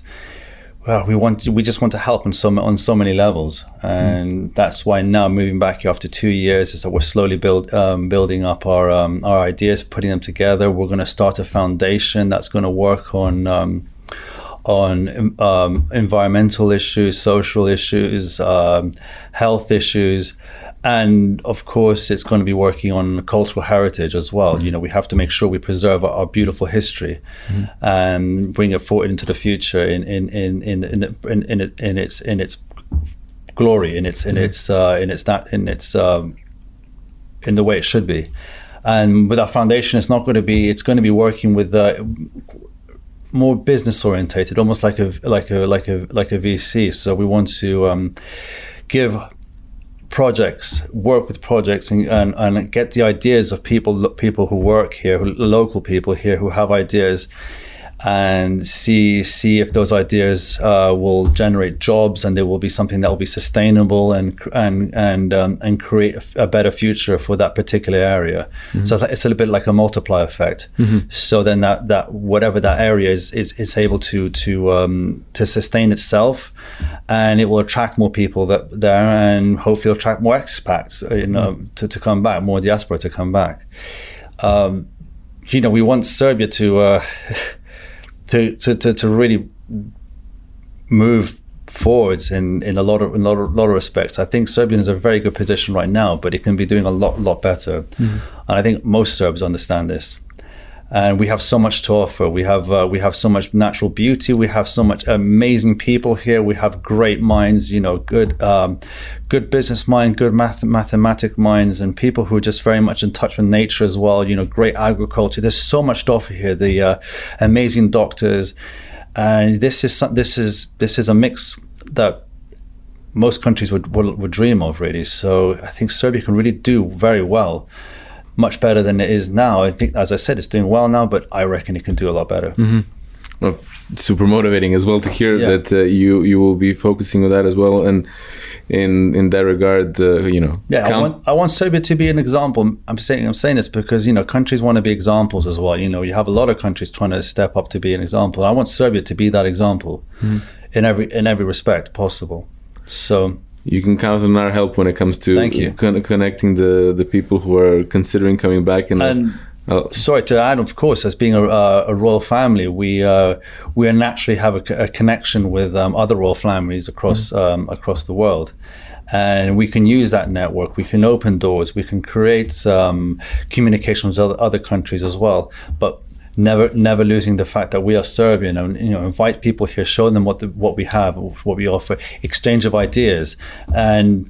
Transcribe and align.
well, 0.87 1.05
we 1.05 1.13
want 1.13 1.41
to, 1.41 1.51
we 1.51 1.61
just 1.61 1.81
want 1.81 1.91
to 1.91 1.97
help 1.97 2.25
on 2.25 2.33
so 2.33 2.57
on 2.57 2.77
so 2.77 2.95
many 2.95 3.13
levels, 3.13 3.65
and 3.83 4.49
mm. 4.49 4.55
that's 4.55 4.85
why 4.85 5.01
now 5.01 5.27
moving 5.27 5.59
back 5.59 5.81
here 5.81 5.91
after 5.91 6.07
two 6.07 6.29
years 6.29 6.73
is 6.73 6.83
that 6.83 6.89
we're 6.89 7.01
slowly 7.01 7.37
build 7.37 7.73
um, 7.73 8.07
building 8.07 8.45
up 8.45 8.65
our 8.65 8.89
um, 8.89 9.23
our 9.25 9.39
ideas, 9.39 9.83
putting 9.83 10.09
them 10.09 10.19
together. 10.19 10.71
We're 10.71 10.87
going 10.87 10.99
to 10.99 11.05
start 11.05 11.37
a 11.37 11.45
foundation 11.45 12.29
that's 12.29 12.47
going 12.47 12.63
to 12.63 12.69
work 12.69 13.13
on. 13.13 13.45
On 14.65 15.35
um, 15.39 15.89
environmental 15.91 16.69
issues, 16.71 17.19
social 17.19 17.65
issues, 17.65 18.39
um, 18.39 18.93
health 19.31 19.71
issues, 19.71 20.35
and 20.83 21.41
of 21.43 21.65
course 21.65 22.09
it's 22.09 22.23
going 22.23 22.39
to 22.39 22.45
be 22.45 22.53
working 22.53 22.91
on 22.91 23.21
cultural 23.25 23.63
heritage 23.63 24.15
as 24.15 24.31
well 24.31 24.55
mm-hmm. 24.55 24.65
you 24.65 24.71
know 24.71 24.79
we 24.79 24.89
have 24.89 25.07
to 25.07 25.15
make 25.15 25.29
sure 25.29 25.47
we 25.47 25.57
preserve 25.57 26.05
our, 26.05 26.11
our 26.11 26.25
beautiful 26.25 26.67
history 26.67 27.19
mm-hmm. 27.47 27.65
and 27.83 28.53
bring 28.53 28.71
it 28.71 28.81
forward 28.81 29.09
into 29.09 29.25
the 29.25 29.33
future 29.33 29.83
in 29.83 30.03
in 30.03 30.29
in 30.29 30.61
in 30.63 30.83
in, 30.83 31.03
in, 31.27 31.43
in, 31.43 31.73
in 31.79 31.97
its 31.97 32.21
in 32.21 32.39
its 32.39 32.57
glory 33.55 33.97
in 33.97 34.05
its 34.05 34.25
in 34.25 34.35
mm-hmm. 34.35 34.45
its 34.45 34.69
uh, 34.69 34.97
in 35.01 35.09
its 35.09 35.23
that 35.23 35.51
in 35.51 35.67
its 35.67 35.95
um, 35.95 36.35
in 37.43 37.55
the 37.55 37.63
way 37.63 37.77
it 37.77 37.83
should 37.83 38.07
be 38.07 38.27
and 38.85 39.29
with 39.29 39.37
our 39.37 39.47
foundation 39.47 39.97
it's 39.99 40.09
not 40.09 40.19
going 40.19 40.35
to 40.35 40.41
be 40.41 40.69
it's 40.69 40.81
going 40.81 40.95
to 40.95 41.03
be 41.03 41.11
working 41.11 41.53
with 41.53 41.75
uh, 41.75 42.01
more 43.31 43.55
business 43.55 44.03
orientated 44.03 44.57
almost 44.57 44.81
like 44.81 44.99
a 44.99 45.13
like 45.23 45.51
a 45.51 45.59
like 45.67 45.87
a 45.87 46.07
like 46.11 46.31
a 46.31 46.39
VC 46.39 46.93
so 46.93 47.13
we 47.13 47.25
want 47.25 47.47
to 47.47 47.87
um, 47.87 48.15
give 48.87 49.15
projects, 50.09 50.81
work 50.91 51.27
with 51.27 51.39
projects, 51.39 51.91
and, 51.91 52.07
and, 52.07 52.35
and 52.35 52.71
get 52.71 52.91
the 52.91 53.01
ideas 53.01 53.51
of 53.51 53.63
people 53.63 54.09
people 54.09 54.47
who 54.47 54.55
work 54.55 54.93
here, 54.93 55.19
who, 55.19 55.25
local 55.35 55.81
people 55.81 56.13
here 56.13 56.37
who 56.37 56.49
have 56.49 56.71
ideas, 56.71 57.27
and 58.01 58.65
see 58.65 59.23
see 59.23 59.59
if 59.59 59.73
those 59.73 59.91
ideas 59.91 60.57
uh, 60.61 60.93
will 60.95 61.27
generate 61.27 61.79
jobs 61.79 62.23
and 62.23 62.37
there 62.37 62.45
will 62.45 62.59
be 62.59 62.69
something 62.69 63.01
that 63.01 63.09
will 63.09 63.17
be 63.17 63.25
sustainable 63.25 64.13
and 64.13 64.39
and 64.53 64.95
and 64.95 65.33
um, 65.33 65.57
and 65.61 65.81
create 65.81 66.15
a, 66.35 66.47
better 66.47 66.71
future 66.71 67.19
for 67.19 67.35
that 67.35 67.55
particular 67.55 67.99
area. 67.99 68.47
Mm-hmm. 68.71 68.85
So 68.85 68.95
it's 68.95 69.25
a 69.25 69.27
little 69.27 69.37
bit 69.37 69.49
like 69.49 69.67
a 69.67 69.73
multiplier 69.73 70.23
effect. 70.23 70.69
Mm-hmm. 70.77 71.09
So 71.09 71.43
then 71.43 71.59
that 71.61 71.89
that 71.89 72.13
whatever 72.13 72.59
that 72.61 72.79
area 72.79 73.09
is 73.09 73.33
is, 73.33 73.51
is 73.59 73.77
able 73.77 73.99
to 73.99 74.29
to 74.29 74.71
um, 74.71 75.25
to 75.33 75.45
sustain 75.45 75.91
itself, 75.91 76.53
and 77.09 77.41
it 77.41 77.45
will 77.45 77.59
attract 77.59 77.97
more 77.97 78.09
people 78.09 78.45
that 78.45 78.79
there 78.79 78.95
and 78.95 79.59
hopefully 79.59 79.93
attract 79.93 80.21
more 80.21 80.37
expats 80.37 81.09
uh, 81.09 81.15
you 81.15 81.27
know 81.27 81.53
mm-hmm. 81.53 81.65
to, 81.75 81.87
to 81.87 81.99
come 81.99 82.23
back, 82.23 82.43
more 82.43 82.61
diaspora 82.61 82.97
to 82.99 83.09
come 83.09 83.33
back. 83.33 83.65
Um, 84.39 84.87
you 85.47 85.59
know, 85.59 85.69
we 85.69 85.81
want 85.81 86.05
Serbia 86.05 86.47
to. 86.47 86.77
Uh, 86.77 87.03
to, 88.29 88.55
to, 88.55 88.75
to, 88.75 88.93
to 88.93 89.09
really 89.09 89.49
move 90.89 91.39
forwards 91.67 92.31
in, 92.31 92.63
in 92.63 92.77
a 92.77 92.83
lot 92.83 93.01
of 93.01 93.13
in 93.13 93.21
a 93.21 93.23
lot 93.23 93.37
of, 93.37 93.55
lot 93.55 93.65
of 93.65 93.75
respects. 93.75 94.17
I 94.17 94.25
think 94.25 94.47
Serbia 94.47 94.77
is 94.77 94.87
in 94.87 94.95
a 94.95 94.99
very 94.99 95.19
good 95.19 95.35
position 95.35 95.73
right 95.73 95.89
now, 95.89 96.15
but 96.15 96.33
it 96.33 96.43
can 96.43 96.55
be 96.55 96.65
doing 96.65 96.85
a 96.85 96.91
lot 96.91 97.19
lot 97.19 97.41
better. 97.41 97.83
Mm-hmm. 97.83 98.03
And 98.47 98.57
I 98.59 98.61
think 98.61 98.83
most 98.83 99.17
Serbs 99.17 99.41
understand 99.41 99.89
this. 99.89 100.19
And 100.91 101.19
we 101.19 101.27
have 101.27 101.41
so 101.41 101.59
much 101.59 101.83
to 101.83 101.93
offer. 101.93 102.27
We 102.27 102.43
have 102.43 102.71
uh, 102.71 102.87
we 102.89 102.97
have 102.99 103.15
so 103.15 103.29
much 103.29 103.53
natural 103.53 103.89
beauty. 103.89 104.33
We 104.33 104.47
have 104.47 104.67
so 104.67 104.83
much 104.83 105.07
amazing 105.07 105.77
people 105.77 106.15
here. 106.15 106.41
We 106.41 106.55
have 106.55 106.81
great 106.81 107.21
minds. 107.21 107.71
You 107.71 107.79
know, 107.79 107.97
good 107.97 108.41
um, 108.41 108.79
good 109.27 109.51
business 109.51 109.87
mind, 109.87 110.17
good 110.17 110.33
math 110.33 110.63
mathematic 110.63 111.37
minds, 111.37 111.79
and 111.79 111.95
people 111.95 112.25
who 112.25 112.37
are 112.37 112.41
just 112.41 112.63
very 112.63 112.79
much 112.79 113.03
in 113.03 113.11
touch 113.11 113.37
with 113.37 113.45
nature 113.45 113.85
as 113.85 113.97
well. 113.99 114.27
You 114.27 114.35
know, 114.35 114.45
great 114.45 114.75
agriculture. 114.75 115.41
There's 115.41 115.61
so 115.61 115.83
much 115.83 116.05
to 116.05 116.13
offer 116.13 116.33
here. 116.33 116.55
The 116.55 116.81
uh, 116.81 116.99
amazing 117.39 117.91
doctors, 117.91 118.55
and 119.15 119.61
this 119.61 119.83
is 119.83 119.99
this 120.11 120.39
is 120.39 120.69
this 120.79 120.97
is 120.97 121.07
a 121.07 121.13
mix 121.13 121.55
that 121.91 122.25
most 123.13 123.41
countries 123.41 123.71
would, 123.71 123.95
would, 123.95 124.17
would 124.17 124.31
dream 124.31 124.61
of 124.61 124.79
really. 124.79 125.03
So 125.03 125.53
I 125.53 125.67
think 125.67 125.91
Serbia 125.91 126.21
can 126.21 126.35
really 126.35 126.51
do 126.51 126.85
very 126.89 127.21
well 127.21 127.67
much 128.39 128.59
better 128.59 128.81
than 128.81 129.01
it 129.01 129.09
is 129.09 129.29
now. 129.29 129.63
I 129.63 129.71
think, 129.71 129.95
as 129.95 130.11
I 130.11 130.15
said, 130.15 130.37
it's 130.37 130.47
doing 130.47 130.69
well 130.69 130.87
now, 130.87 131.05
but 131.05 131.27
I 131.31 131.43
reckon 131.43 131.75
it 131.75 131.83
can 131.83 131.95
do 131.95 132.09
a 132.09 132.13
lot 132.17 132.29
better. 132.29 132.51
Mm-hmm. 132.51 132.79
Well, 133.41 133.57
super 133.95 134.27
motivating 134.27 134.73
as 134.73 134.85
well 134.85 134.99
to 134.99 135.09
hear 135.09 135.35
yeah. 135.35 135.49
that 135.51 135.71
uh, 135.71 135.77
you 135.99 136.23
you 136.23 136.39
will 136.39 136.55
be 136.55 136.73
focusing 136.73 137.23
on 137.23 137.29
that 137.31 137.45
as 137.45 137.55
well, 137.55 137.85
and 137.87 138.07
in 138.67 139.15
in 139.15 139.29
that 139.29 139.45
regard, 139.45 139.99
uh, 139.99 140.23
you 140.35 140.41
know. 140.41 140.61
Yeah, 140.67 140.87
count- 140.87 140.93
I 140.93 140.99
want 141.01 141.27
I 141.27 141.33
want 141.33 141.51
Serbia 141.51 141.81
to 141.81 141.95
be 141.95 142.09
an 142.09 142.19
example. 142.19 142.77
I'm 142.89 142.97
saying 142.97 143.25
I'm 143.25 143.33
saying 143.33 143.55
this 143.55 143.69
because 143.69 144.05
you 144.07 144.13
know 144.13 144.25
countries 144.25 144.61
want 144.61 144.75
to 144.75 144.81
be 144.81 144.91
examples 144.91 145.47
as 145.47 145.57
well. 145.57 145.77
You 145.77 145.89
know, 145.89 146.01
you 146.01 146.13
have 146.13 146.27
a 146.27 146.31
lot 146.31 146.49
of 146.49 146.59
countries 146.59 146.91
trying 146.91 147.11
to 147.11 147.23
step 147.23 147.55
up 147.55 147.69
to 147.69 147.79
be 147.79 147.93
an 147.93 148.01
example. 148.01 148.43
I 148.43 148.51
want 148.51 148.67
Serbia 148.67 149.01
to 149.01 149.15
be 149.15 149.29
that 149.29 149.45
example 149.45 150.03
mm-hmm. 150.21 150.39
in 150.73 150.83
every 150.85 151.05
in 151.19 151.27
every 151.27 151.45
respect 151.45 151.93
possible. 151.93 152.47
So 152.87 153.39
you 153.63 153.81
can 153.81 153.97
count 153.97 154.23
on 154.23 154.35
our 154.37 154.51
help 154.51 154.77
when 154.77 154.87
it 154.87 154.95
comes 154.95 155.17
to 155.17 155.73
con- 155.73 156.01
connecting 156.01 156.55
the 156.55 156.93
the 156.95 157.05
people 157.05 157.39
who 157.39 157.57
are 157.57 157.83
considering 157.83 158.37
coming 158.37 158.63
back 158.63 158.89
and, 158.91 159.01
and 159.01 159.39
uh, 159.67 159.89
sorry 159.91 160.23
to 160.23 160.39
add 160.39 160.59
of 160.59 160.75
course 160.75 161.05
as 161.05 161.15
being 161.15 161.35
a, 161.35 161.43
a 161.43 161.93
royal 161.93 162.21
family 162.21 162.67
we 162.67 163.03
uh, 163.03 163.35
we 163.75 163.91
naturally 163.91 164.37
have 164.37 164.55
a, 164.55 164.83
a 164.83 164.87
connection 164.87 165.51
with 165.51 165.75
um, 165.75 165.95
other 165.95 166.15
royal 166.15 166.35
families 166.35 166.87
across 166.87 167.31
mm. 167.31 167.37
um, 167.37 167.69
across 167.69 168.03
the 168.05 168.13
world 168.13 168.53
and 169.11 169.57
we 169.57 169.67
can 169.67 169.85
use 169.85 170.11
that 170.11 170.29
network. 170.29 170.77
We 170.77 170.83
can 170.83 171.03
open 171.03 171.39
doors. 171.39 171.73
We 171.73 171.83
can 171.83 172.01
create 172.01 172.65
um, 172.67 173.19
communication 173.49 174.09
with 174.09 174.19
other, 174.19 174.39
other 174.39 174.59
countries 174.59 175.03
as 175.03 175.17
well. 175.17 175.51
But 175.79 175.99
never 176.39 176.73
never 176.73 177.03
losing 177.03 177.35
the 177.37 177.45
fact 177.45 177.71
that 177.71 177.81
we 177.81 177.95
are 177.95 178.03
Serbian 178.03 178.57
and 178.57 178.77
you 178.77 178.91
know 178.91 179.05
invite 179.05 179.41
people 179.41 179.65
here, 179.67 179.85
show 179.85 180.09
them 180.09 180.25
what 180.25 180.39
the, 180.39 180.47
what 180.47 180.75
we 180.75 180.85
have, 180.85 181.15
what 181.17 181.57
we 181.57 181.67
offer, 181.67 181.97
exchange 182.23 182.65
of 182.65 182.73
ideas, 182.73 183.37
and 183.73 184.29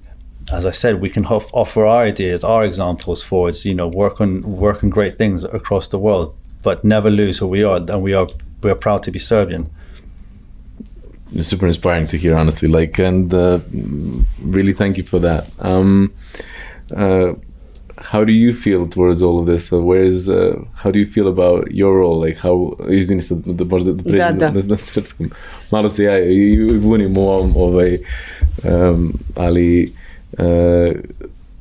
as 0.51 0.65
I 0.65 0.71
said, 0.71 0.99
we 0.99 1.09
can 1.09 1.25
offer 1.27 1.85
our 1.85 2.03
ideas, 2.03 2.43
our 2.43 2.65
examples 2.65 3.21
forwards. 3.21 3.65
You 3.65 3.75
know, 3.75 3.87
work 3.87 4.19
on 4.19 4.41
work 4.41 4.83
on 4.83 4.89
great 4.89 5.17
things 5.17 5.43
across 5.43 5.87
the 5.89 5.99
world, 5.99 6.35
but 6.63 6.83
never 6.83 7.09
lose 7.09 7.37
who 7.37 7.47
we 7.47 7.63
are, 7.63 7.77
and 7.77 8.01
we 8.01 8.13
are 8.13 8.27
we 8.63 8.71
are 8.71 8.75
proud 8.75 9.03
to 9.03 9.11
be 9.11 9.19
Serbian. 9.19 9.69
It's 11.31 11.47
super 11.47 11.67
inspiring 11.67 12.07
to 12.07 12.17
hear, 12.17 12.35
honestly. 12.35 12.67
Like, 12.67 12.97
and 12.97 13.31
uh, 13.31 13.59
really 14.41 14.73
thank 14.73 14.97
you 14.97 15.03
for 15.03 15.19
that. 15.19 15.47
Um, 15.59 16.11
uh, 16.95 17.33
how 18.01 18.25
do 18.25 18.31
you 18.31 18.53
feel 18.53 18.89
towards 18.89 19.21
all 19.21 19.39
of 19.39 19.47
this? 19.47 19.71
Uh, 19.71 19.81
where 19.81 20.03
is, 20.03 20.29
uh, 20.29 20.55
how 20.83 20.91
do 20.91 20.99
you 20.99 21.05
feel 21.13 21.27
about 21.27 21.67
your 21.71 21.97
role? 21.97 22.19
Like, 22.27 22.39
how, 22.41 22.75
izvini 22.89 23.21
se 23.21 23.35
da 23.45 23.63
možda 23.65 23.93
da 23.93 24.03
pređem 24.03 24.37
Da, 24.37 24.47
da. 24.47 24.51
na, 24.51 24.61
na 24.67 24.77
srpskom. 24.77 25.31
Malo 25.71 25.89
se 25.89 26.03
ja 26.03 26.19
i, 26.19 26.35
i 26.35 26.77
vunim 26.77 27.17
u 27.17 27.21
ovom, 27.21 27.53
ovaj, 27.55 27.97
um, 28.63 29.13
ali 29.35 29.91
uh, 30.31 30.95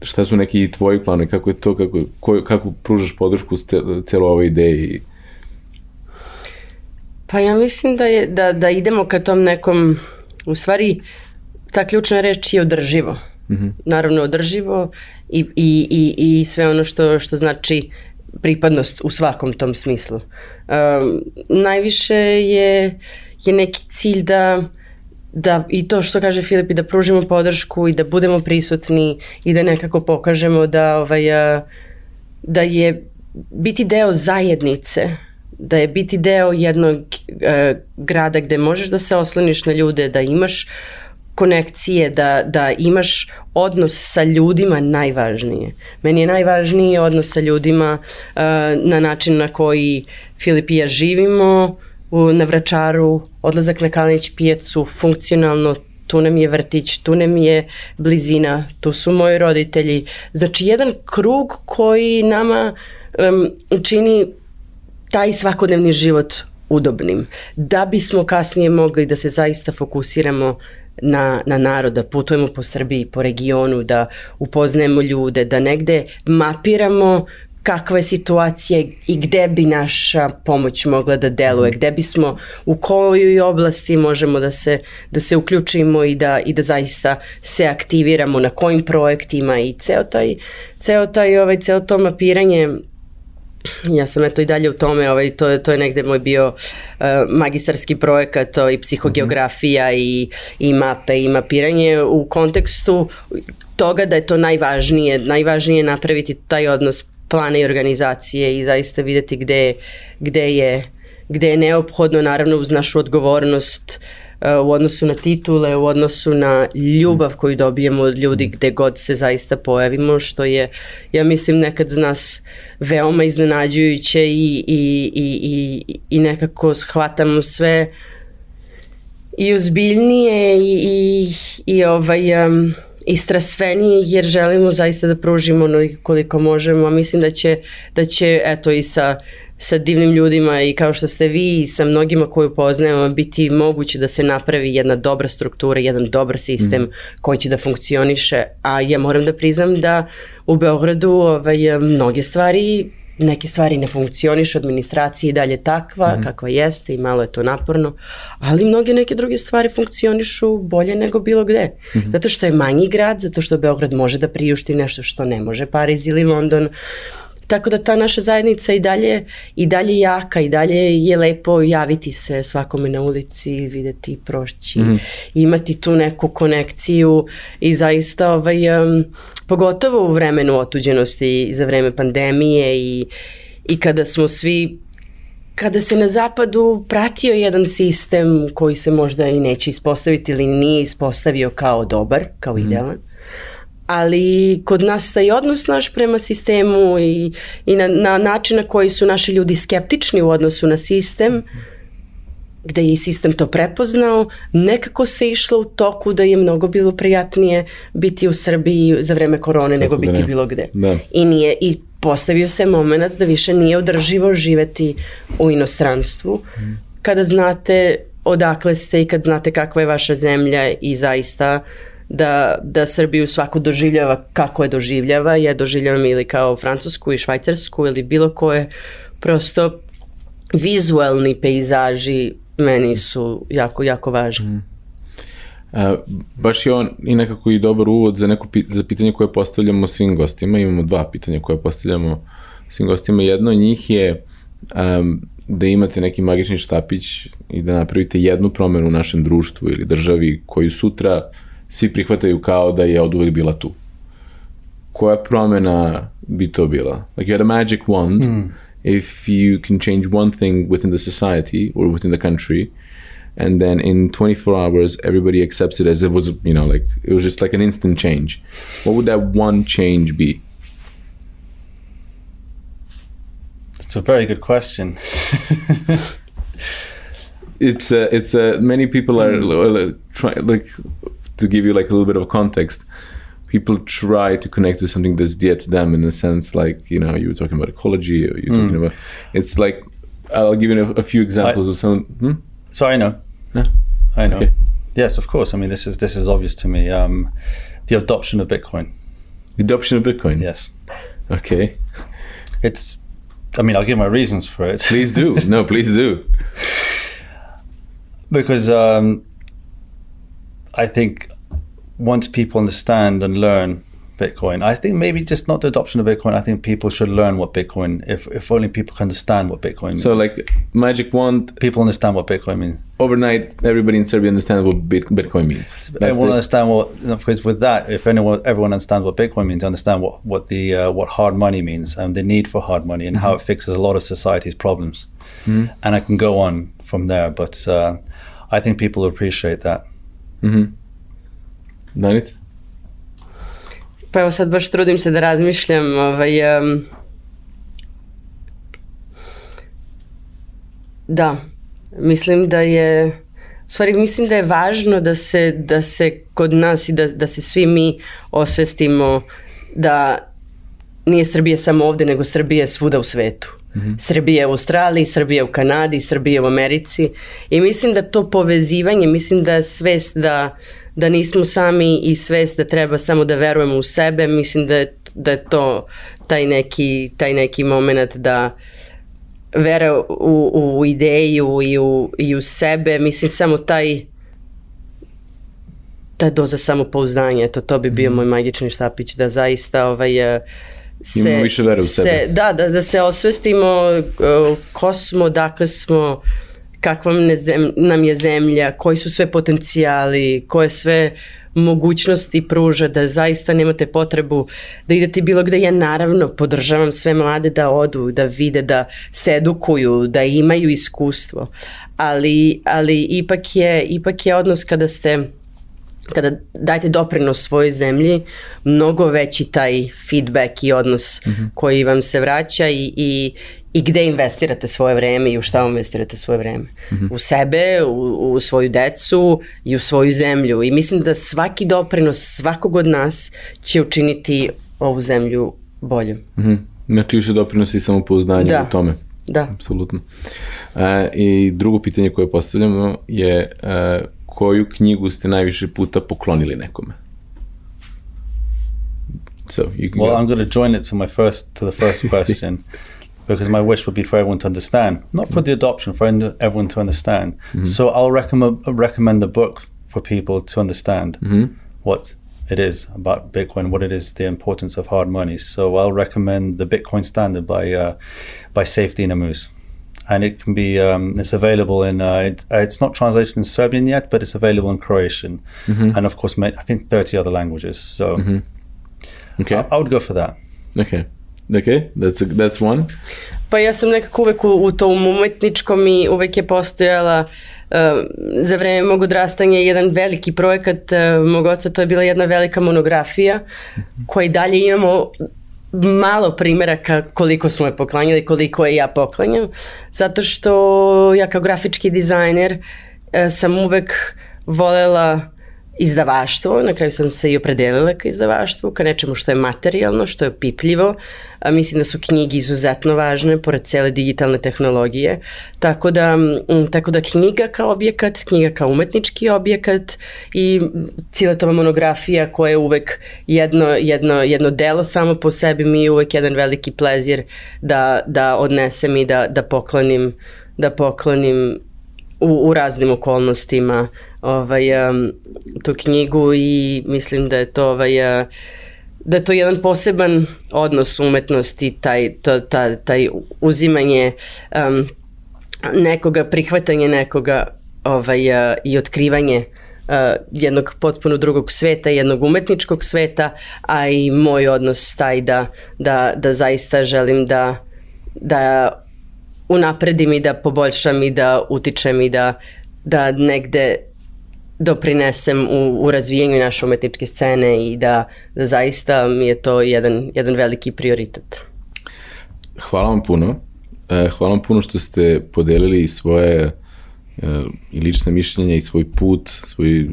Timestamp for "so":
292.71-292.87, 320.03-320.15, 449.51-449.63, 457.65-457.89, 465.39-465.77, 477.79-478.17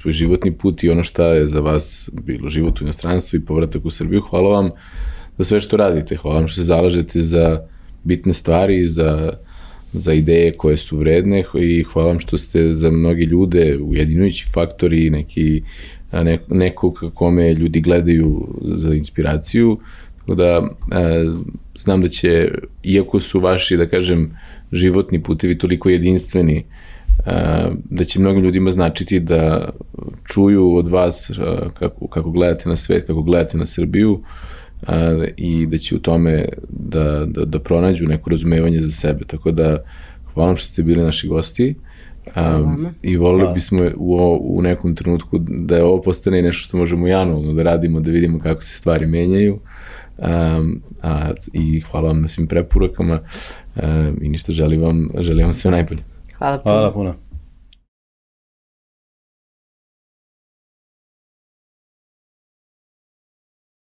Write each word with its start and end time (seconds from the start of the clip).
svoj 0.00 0.12
životni 0.12 0.52
put 0.58 0.84
i 0.84 0.90
ono 0.90 1.02
šta 1.02 1.26
je 1.26 1.48
za 1.48 1.60
vas 1.60 2.10
bilo 2.12 2.48
život 2.48 2.80
u 2.80 2.84
inostranstvu 2.84 3.36
i 3.36 3.44
povratak 3.44 3.84
u 3.84 3.90
Srbiju. 3.90 4.20
Hvala 4.20 4.50
vam 4.50 4.70
za 5.38 5.44
sve 5.44 5.60
što 5.60 5.76
radite. 5.76 6.16
Hvala 6.16 6.36
vam 6.36 6.48
što 6.48 6.54
se 6.54 6.66
zalažete 6.66 7.20
za 7.20 7.60
bitne 8.04 8.34
stvari, 8.34 8.88
za, 8.88 9.32
za 9.92 10.12
ideje 10.12 10.52
koje 10.52 10.76
su 10.76 10.98
vredne 10.98 11.44
i 11.54 11.82
hvala 11.82 12.08
vam 12.08 12.20
što 12.20 12.38
ste 12.38 12.72
za 12.74 12.90
mnogi 12.90 13.24
ljude 13.24 13.78
ujedinujući 13.82 14.46
faktori, 14.54 15.10
neki, 15.10 15.62
ne, 16.12 16.38
neko 16.48 16.94
kome 17.14 17.54
ljudi 17.54 17.80
gledaju 17.80 18.48
za 18.62 18.94
inspiraciju. 18.94 19.78
Tako 20.18 20.34
da 20.34 20.44
e, 20.44 21.24
znam 21.78 22.02
da 22.02 22.08
će, 22.08 22.50
iako 22.82 23.20
su 23.20 23.40
vaši, 23.40 23.76
da 23.76 23.86
kažem, 23.86 24.36
životni 24.72 25.22
putevi 25.22 25.58
toliko 25.58 25.88
jedinstveni, 25.88 26.64
da 27.90 28.04
će 28.04 28.20
mnogim 28.20 28.42
ljudima 28.42 28.72
značiti 28.72 29.20
da 29.20 29.68
čuju 30.24 30.74
od 30.74 30.88
vas 30.88 31.30
kako, 31.74 32.06
kako 32.06 32.30
gledate 32.30 32.68
na 32.68 32.76
svet, 32.76 33.06
kako 33.06 33.20
gledate 33.20 33.58
na 33.58 33.66
Srbiju 33.66 34.22
i 35.36 35.66
da 35.66 35.78
će 35.78 35.96
u 35.96 35.98
tome 35.98 36.44
da, 36.68 37.26
da, 37.26 37.44
da 37.44 37.58
pronađu 37.58 38.06
neko 38.06 38.30
razumevanje 38.30 38.80
za 38.80 38.92
sebe. 38.92 39.24
Tako 39.24 39.50
da 39.50 39.78
hvala 40.34 40.56
što 40.56 40.66
ste 40.66 40.82
bili 40.82 41.02
naši 41.02 41.28
gosti. 41.28 41.74
Um, 42.36 42.88
I 43.02 43.16
volili 43.16 43.54
bismo 43.54 43.82
u, 43.96 44.38
u 44.40 44.62
nekom 44.62 44.94
trenutku 44.94 45.38
da 45.38 45.76
je 45.76 45.84
ovo 45.84 46.02
postane 46.02 46.42
nešto 46.42 46.62
što 46.62 46.76
možemo 46.76 47.06
janualno 47.06 47.52
da 47.52 47.62
radimo, 47.62 48.00
da 48.00 48.10
vidimo 48.10 48.38
kako 48.38 48.62
se 48.62 48.76
stvari 48.76 49.06
menjaju. 49.06 49.58
Um, 50.18 50.82
a, 51.02 51.30
I 51.52 51.80
hvala 51.80 52.08
vam 52.08 52.22
na 52.22 52.28
svim 52.28 52.46
preporukama 52.46 53.20
um, 53.76 54.18
i 54.22 54.28
ništa 54.28 54.52
želim 54.52 54.80
vam, 54.80 55.08
želim 55.18 55.44
vam 55.44 55.52
sve 55.52 55.70
najbolje. 55.70 56.00
Hvala 56.38 56.58
puno. 56.58 56.74
Hvala 56.74 56.92
puno. 56.92 57.14